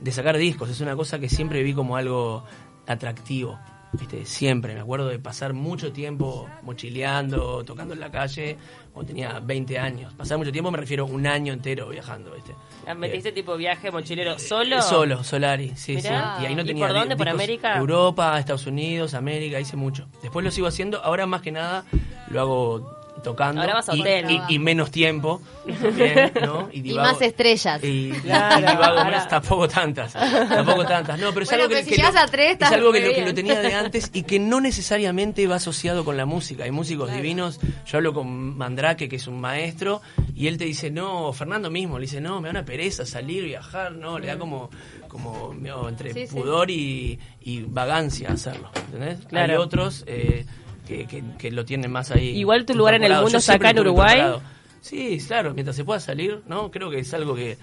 de 0.01 0.11
sacar 0.11 0.37
discos, 0.37 0.69
es 0.69 0.79
una 0.81 0.95
cosa 0.95 1.17
que 1.19 1.27
siempre 1.29 1.63
vi 1.63 1.73
como 1.73 1.97
algo 1.97 2.43
atractivo. 2.85 3.59
¿Viste? 3.93 4.25
Siempre, 4.25 4.73
me 4.73 4.81
acuerdo 4.81 5.07
de 5.07 5.17
pasar 5.17 5.53
mucho 5.53 5.91
tiempo 5.93 6.47
mochileando, 6.63 7.63
tocando 7.63 7.93
en 7.93 7.99
la 8.01 8.11
calle, 8.11 8.57
cuando 8.93 9.07
tenía 9.07 9.39
20 9.39 9.79
años. 9.79 10.13
Pasar 10.13 10.37
mucho 10.37 10.51
tiempo 10.51 10.69
me 10.71 10.77
refiero 10.77 11.03
a 11.03 11.07
un 11.07 11.25
año 11.25 11.53
entero 11.53 11.87
viajando, 11.89 12.31
¿viste? 12.33 12.53
Ah, 12.85 12.93
¿Metiste 12.93 13.29
Eh, 13.29 13.31
tipo 13.31 13.55
viaje 13.55 13.89
mochilero 13.89 14.37
solo? 14.39 14.81
Solo, 14.81 15.23
Solari, 15.23 15.73
sí, 15.75 15.95
Mirá. 15.95 16.35
sí. 16.37 16.43
Y 16.43 16.45
ahí 16.47 16.55
no 16.55 16.63
¿Y 16.63 16.65
tenía 16.65 16.87
por 16.87 16.95
dónde? 16.95 17.15
¿Por. 17.15 17.29
América? 17.29 17.77
Europa, 17.77 18.37
Estados 18.39 18.67
Unidos, 18.67 19.13
América, 19.13 19.59
hice 19.59 19.77
mucho. 19.77 20.07
Después 20.21 20.43
lo 20.43 20.51
sigo 20.51 20.67
haciendo, 20.67 21.01
ahora 21.03 21.25
más 21.25 21.41
que 21.41 21.51
nada 21.51 21.85
lo 22.29 22.41
hago 22.41 22.97
tocando. 23.23 23.61
Ahora 23.61 23.75
vas 23.75 23.89
a 23.89 23.95
y, 23.95 24.01
hotel. 24.01 24.25
y- 24.49 24.55
y 24.55 24.59
menos 24.59 24.91
tiempo. 24.91 25.41
Y 26.71 26.81
divago- 26.81 27.11
más 27.13 27.21
estrellas. 27.21 27.83
Y, 27.83 28.11
Claro, 28.11 28.57
divago 28.57 29.27
tampoco 29.29 29.67
tantas, 29.67 30.13
tampoco 30.13 30.85
tantas. 30.85 31.19
No, 31.19 31.31
pero 31.33 31.43
es 31.43 31.49
Bueno, 31.49 31.63
algo 31.65 31.75
que, 31.75 31.83
si 31.83 32.01
lo- 32.01 32.07
a 32.07 32.25
tres, 32.27 32.47
es 32.47 32.53
estás 32.53 32.71
algo 32.71 32.91
que 32.91 32.99
lo, 33.01 33.07
que 33.09 33.13
bien. 33.15 33.25
lo 33.25 33.33
tenía 33.33 33.59
de 33.59 33.73
antes 33.75 34.09
y 34.13 34.23
que 34.23 34.39
no 34.39 34.61
necesariamente 34.61 35.45
va 35.47 35.55
asociado 35.55 36.05
con 36.05 36.17
la 36.17 36.25
música. 36.25 36.63
Hay 36.63 36.71
músicos 36.71 37.11
divinos. 37.11 37.59
Yo 37.85 37.97
hablo 37.97 38.13
con 38.13 38.57
Mandrake, 38.57 39.07
que 39.09 39.15
es 39.17 39.27
un 39.27 39.39
maestro, 39.39 40.01
y 40.35 40.47
él 40.47 40.57
te 40.57 40.65
dice, 40.65 40.89
no, 40.91 41.31
Fernando 41.33 41.69
mismo, 41.69 41.97
le 41.99 42.03
dice, 42.05 42.21
no, 42.21 42.39
me 42.41 42.47
da 42.47 42.51
una 42.51 42.65
pereza 42.65 43.05
salir, 43.05 43.43
viajar, 43.45 43.91
no, 43.93 44.19
le 44.19 44.27
da 44.27 44.37
como, 44.37 44.69
como 45.07 45.53
no, 45.57 45.89
entre 45.89 46.13
Sí, 46.13 46.27
sí. 46.27 46.35
pudor 46.35 46.69
y, 46.71 47.19
y 47.41 47.61
vagancia 47.63 48.29
hacerlo, 48.31 48.69
¿entendés? 48.75 49.25
Claro. 49.27 49.53
Hay 49.53 49.59
otros 49.59 50.03
eh, 50.07 50.45
que, 50.87 51.05
que, 51.05 51.23
que 51.37 51.51
lo 51.51 51.65
tienen 51.65 51.91
más 51.91 52.11
ahí. 52.11 52.29
Igual 52.37 52.65
tu 52.65 52.73
lugar 52.73 52.95
en 52.95 53.03
el 53.03 53.13
mundo 53.13 53.37
está 53.37 53.53
acá 53.53 53.71
en 53.71 53.79
Uruguay. 53.79 54.21
Sí, 54.81 55.19
claro, 55.27 55.53
mientras 55.53 55.75
se 55.75 55.83
pueda 55.83 55.99
salir, 55.99 56.43
¿no? 56.47 56.71
Creo 56.71 56.89
que 56.89 56.99
es 56.99 57.13
algo 57.13 57.35
que, 57.35 57.57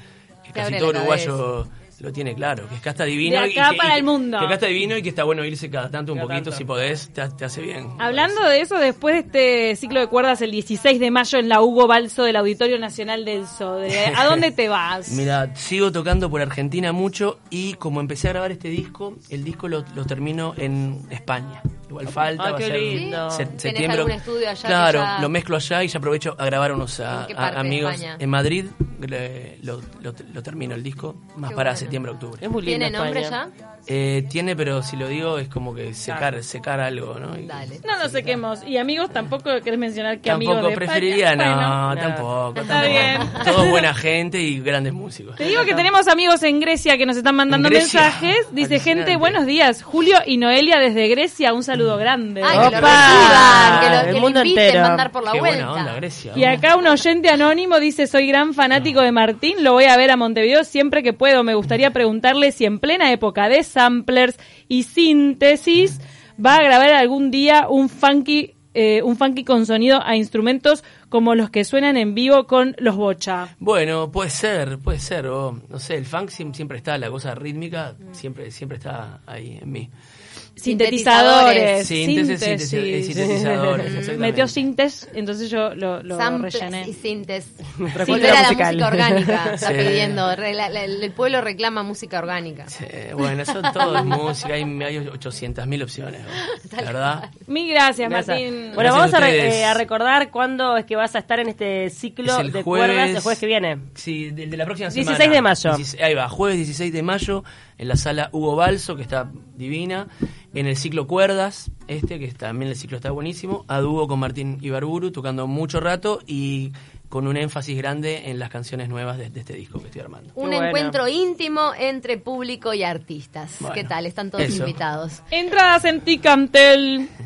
que 0.44 0.52
casi 0.52 0.76
todo 0.78 0.90
uruguayo 0.90 1.66
lo 2.04 2.12
tiene 2.12 2.34
claro, 2.34 2.68
que 2.68 2.76
acá 2.76 2.90
está 2.90 3.04
divino. 3.04 3.40
De 3.40 3.48
y 3.48 3.58
acá 3.58 3.70
que- 3.70 3.74
y 3.74 3.78
para 3.78 3.90
que- 3.92 3.96
el 3.98 4.04
mundo. 4.04 4.38
Que 4.38 4.44
acá 4.44 4.54
está 4.54 4.66
divino 4.66 4.96
y 4.96 5.02
que 5.02 5.08
está 5.08 5.24
bueno 5.24 5.44
irse 5.44 5.68
cada 5.70 5.90
tanto 5.90 6.12
un 6.12 6.18
Cada 6.18 6.28
poquito, 6.28 6.44
tanto. 6.50 6.56
si 6.58 6.64
podés, 6.64 7.08
te, 7.12 7.28
te 7.30 7.44
hace 7.44 7.60
bien. 7.62 7.88
Hablando 7.98 8.42
de 8.48 8.60
eso, 8.60 8.76
después 8.76 9.14
de 9.14 9.20
este 9.20 9.76
ciclo 9.76 10.00
de 10.00 10.06
cuerdas, 10.08 10.40
el 10.42 10.50
16 10.50 11.00
de 11.00 11.10
mayo 11.10 11.38
en 11.38 11.48
la 11.48 11.60
Hugo 11.62 11.86
Balso 11.86 12.22
del 12.24 12.36
Auditorio 12.36 12.78
Nacional 12.78 13.24
del 13.24 13.46
Sodre, 13.46 14.06
¿a 14.14 14.24
dónde 14.26 14.50
te 14.52 14.68
vas? 14.68 15.10
Mira, 15.10 15.54
sigo 15.56 15.90
tocando 15.92 16.30
por 16.30 16.40
Argentina 16.40 16.92
mucho 16.92 17.38
y 17.50 17.74
como 17.74 18.00
empecé 18.00 18.28
a 18.28 18.32
grabar 18.32 18.52
este 18.52 18.68
disco, 18.68 19.16
el 19.30 19.42
disco 19.44 19.68
lo, 19.68 19.84
lo 19.94 20.04
termino 20.04 20.54
en 20.56 21.00
España. 21.10 21.62
Igual 21.88 22.08
falta, 22.08 22.42
Ah, 22.44 22.50
va 22.50 22.56
a 22.56 22.58
qué 22.58 22.66
ser 22.66 22.80
lindo. 22.80 23.30
se- 23.30 23.44
¿Tenés 23.46 23.62
septiembre. 23.62 23.98
algún 23.98 24.10
estudio 24.12 24.48
allá 24.50 24.62
que 24.62 24.66
Claro, 24.66 24.98
ya- 25.00 25.18
lo 25.20 25.28
mezclo 25.28 25.56
allá 25.56 25.84
y 25.84 25.88
ya 25.88 25.98
aprovecho 25.98 26.34
a 26.38 26.44
grabar 26.46 26.72
unos 26.72 26.98
a- 26.98 27.20
¿En 27.22 27.26
qué 27.28 27.32
a- 27.34 27.36
parte 27.36 27.54
de 27.54 27.60
amigos 27.60 27.94
en 28.18 28.30
Madrid. 28.30 28.64
le- 29.06 29.58
lo, 29.62 29.80
lo- 30.00 30.14
lo 30.32 30.42
termino 30.42 30.74
el 30.74 30.82
disco, 30.82 31.14
más 31.36 31.50
Qué 31.50 31.56
para 31.56 31.70
bueno. 31.70 31.78
septiembre, 31.78 31.93
octubre. 31.96 32.38
Es 32.42 32.50
muy 32.50 32.62
lindo 32.62 32.78
¿Tiene 32.86 32.96
nombre 32.98 33.22
España. 33.22 33.48
ya? 33.58 33.70
Eh, 33.86 34.24
tiene, 34.30 34.56
pero 34.56 34.82
si 34.82 34.96
lo 34.96 35.08
digo 35.08 35.38
es 35.38 35.48
como 35.48 35.74
que 35.74 35.92
secar, 35.92 36.42
secar 36.42 36.80
algo, 36.80 37.18
¿no? 37.18 37.38
Y- 37.38 37.46
Dale. 37.46 37.80
No 37.84 37.98
nos 37.98 38.12
sequemos. 38.12 38.60
Y 38.66 38.78
amigos, 38.78 39.10
tampoco 39.12 39.50
querés 39.62 39.78
mencionar 39.78 40.20
que 40.20 40.30
Tampoco 40.30 40.52
amigos 40.52 40.70
de 40.70 40.76
preferiría, 40.76 41.30
España. 41.32 41.54
no, 41.56 41.86
Bueno, 41.88 42.00
tampoco. 42.00 42.60
Está 42.60 42.72
tampoco. 42.80 42.90
bien. 42.90 43.44
Todos 43.44 43.68
buena 43.70 43.92
gente 43.94 44.40
y 44.40 44.60
grandes 44.60 44.92
músicos. 44.94 45.36
Te 45.36 45.44
digo 45.44 45.64
que 45.64 45.74
tenemos 45.74 46.08
amigos 46.08 46.42
en 46.44 46.60
Grecia 46.60 46.96
que 46.96 47.04
nos 47.04 47.16
están 47.18 47.34
mandando 47.36 47.68
mensajes. 47.68 48.36
Dice 48.52 48.80
gente, 48.80 49.16
buenos 49.16 49.44
días. 49.44 49.82
Julio 49.82 50.16
y 50.24 50.38
Noelia 50.38 50.78
desde 50.78 51.06
Grecia, 51.08 51.52
un 51.52 51.62
saludo 51.62 51.98
grande. 51.98 52.42
Ay, 52.42 52.52
que 52.70 52.76
lo 52.76 52.78
Opa. 52.78 52.80
reciban, 52.80 53.80
que 53.80 53.88
lo, 53.90 54.08
El 54.08 54.14
lo 54.14 54.20
mundo 54.20 54.40
inviten, 54.40 54.64
entero. 54.66 54.82
mandar 54.88 55.12
por 55.12 55.24
la 55.24 55.32
Qué 55.32 55.40
vuelta. 55.40 55.66
buena 55.66 55.80
onda, 55.80 55.94
Grecia. 55.96 56.32
Y 56.36 56.44
acá 56.44 56.76
un 56.76 56.86
oyente 56.86 57.28
anónimo 57.28 57.78
dice, 57.80 58.06
soy 58.06 58.26
gran 58.28 58.54
fanático 58.54 59.02
de 59.02 59.12
Martín, 59.12 59.62
lo 59.62 59.72
voy 59.72 59.84
a 59.84 59.96
ver 59.98 60.10
a 60.10 60.16
Montevideo 60.16 60.64
siempre 60.64 61.02
que 61.02 61.12
puedo. 61.12 61.44
Me 61.44 61.54
gustaría 61.54 61.83
preguntarle 61.92 62.52
si 62.52 62.64
en 62.64 62.78
plena 62.78 63.12
época 63.12 63.48
de 63.48 63.62
samplers 63.62 64.38
y 64.68 64.82
síntesis 64.84 66.00
va 66.44 66.56
a 66.56 66.62
grabar 66.62 66.90
algún 66.94 67.30
día 67.30 67.66
un 67.68 67.88
funky, 67.88 68.54
eh, 68.74 69.02
un 69.02 69.16
funky 69.16 69.44
con 69.44 69.66
sonido 69.66 70.00
a 70.04 70.16
instrumentos 70.16 70.82
como 71.08 71.34
los 71.36 71.50
que 71.50 71.64
suenan 71.64 71.96
en 71.96 72.14
vivo 72.14 72.46
con 72.48 72.74
los 72.78 72.96
bocha. 72.96 73.54
Bueno, 73.60 74.10
puede 74.10 74.30
ser, 74.30 74.78
puede 74.78 74.98
ser. 74.98 75.26
o, 75.28 75.60
no 75.68 75.78
sé, 75.78 75.94
el 75.96 76.06
funk 76.06 76.30
siem- 76.30 76.52
siempre 76.54 76.78
está, 76.78 76.98
la 76.98 77.08
cosa 77.10 77.34
rítmica 77.36 77.94
siempre 78.12 78.50
siempre 78.50 78.78
está 78.78 79.20
ahí 79.26 79.58
en 79.62 79.70
mí. 79.70 79.90
Sintetizadores, 80.56 81.86
Síntesis, 81.86 82.40
síntesis. 82.40 82.70
síntesis, 82.70 83.06
sintetizadores. 83.16 84.18
Metió 84.18 84.46
sintes, 84.48 85.08
entonces 85.14 85.50
yo 85.50 85.74
lo, 85.74 86.02
lo 86.02 86.16
Samples 86.16 86.54
rellené. 86.54 86.88
y 86.88 86.92
sintes. 86.92 87.46
Profesora 87.76 88.04
Volver 88.06 88.30
a 88.30 88.42
la 88.42 88.52
música 88.52 88.86
orgánica, 88.86 89.50
está 89.54 89.68
Sí. 89.68 89.74
pidiendo. 89.74 90.36
Re- 90.36 90.54
la- 90.54 90.68
la- 90.68 90.84
el 90.84 91.10
pueblo 91.12 91.40
reclama 91.40 91.82
música 91.82 92.18
orgánica. 92.18 92.68
Sí, 92.68 92.84
bueno, 93.14 93.44
son 93.44 93.62
todos 93.72 94.04
música, 94.04 94.54
hay, 94.54 94.62
hay 94.62 94.98
800.000 94.98 95.82
opciones, 95.82 96.20
verdad. 96.76 97.30
Mil 97.46 97.68
gracias, 97.70 98.08
Gracias. 98.08 98.28
Martín. 98.38 98.54
Bueno, 98.74 98.92
Gracias 98.94 98.94
vamos 98.94 99.14
a 99.14 99.16
a, 99.16 99.20
re- 99.20 99.26
ustedes. 99.36 99.54
eh, 99.54 99.64
a 99.64 99.74
recordar 99.74 100.30
cuándo 100.30 100.76
es 100.76 100.84
que 100.84 100.96
vas 100.96 101.14
a 101.14 101.18
estar 101.18 101.40
en 101.40 101.48
este 101.48 101.90
ciclo 101.90 102.32
Es 102.32 102.38
el 102.38 102.52
de 102.52 102.62
jueves- 102.62 102.86
cuerdas 102.86 103.10
el 103.10 103.20
jueves 103.20 103.38
que 103.38 103.46
viene. 103.46 103.78
Sí, 103.94 104.30
de, 104.30 104.46
de 104.46 104.56
la 104.56 104.64
próxima 104.64 104.88
16 104.88 105.16
semana. 105.16 105.34
de 105.34 105.42
mayo. 105.42 105.76
16 105.76 106.02
ahí 106.02 106.14
va, 106.14 106.28
jueves 106.28 106.56
16 106.58 106.92
de 106.92 107.02
mayo, 107.02 107.44
en 107.78 107.88
la 107.88 107.96
sala 107.96 108.28
Hugo 108.32 108.56
Balso, 108.56 108.96
que 108.96 109.02
está 109.02 109.30
divina. 109.56 110.08
En 110.54 110.66
el 110.66 110.76
ciclo 110.76 111.06
Cuerdas, 111.06 111.70
este, 111.88 112.18
que 112.18 112.28
también 112.28 112.70
el 112.70 112.76
ciclo 112.76 112.96
está 112.96 113.10
buenísimo. 113.10 113.64
A 113.68 113.80
dúo 113.80 114.06
con 114.06 114.20
Martín 114.20 114.58
Ibarburu, 114.60 115.10
tocando 115.10 115.46
mucho 115.46 115.80
rato 115.80 116.20
y 116.26 116.72
con 117.08 117.26
un 117.26 117.36
énfasis 117.36 117.76
grande 117.76 118.30
en 118.30 118.38
las 118.38 118.50
canciones 118.50 118.88
nuevas 118.88 119.18
de, 119.18 119.30
de 119.30 119.40
este 119.40 119.52
disco 119.54 119.78
que 119.80 119.86
estoy 119.86 120.00
armando. 120.00 120.32
Un 120.34 120.50
bueno. 120.50 120.66
encuentro 120.66 121.06
íntimo 121.08 121.72
entre 121.78 122.18
público 122.18 122.74
y 122.74 122.82
artistas. 122.82 123.56
Bueno, 123.60 123.74
¿Qué 123.74 123.84
tal? 123.84 124.06
Están 124.06 124.30
todos 124.30 124.44
eso. 124.44 124.62
invitados. 124.62 125.22
Entradas 125.30 125.84
en 125.84 126.00
Ticantel. 126.00 127.08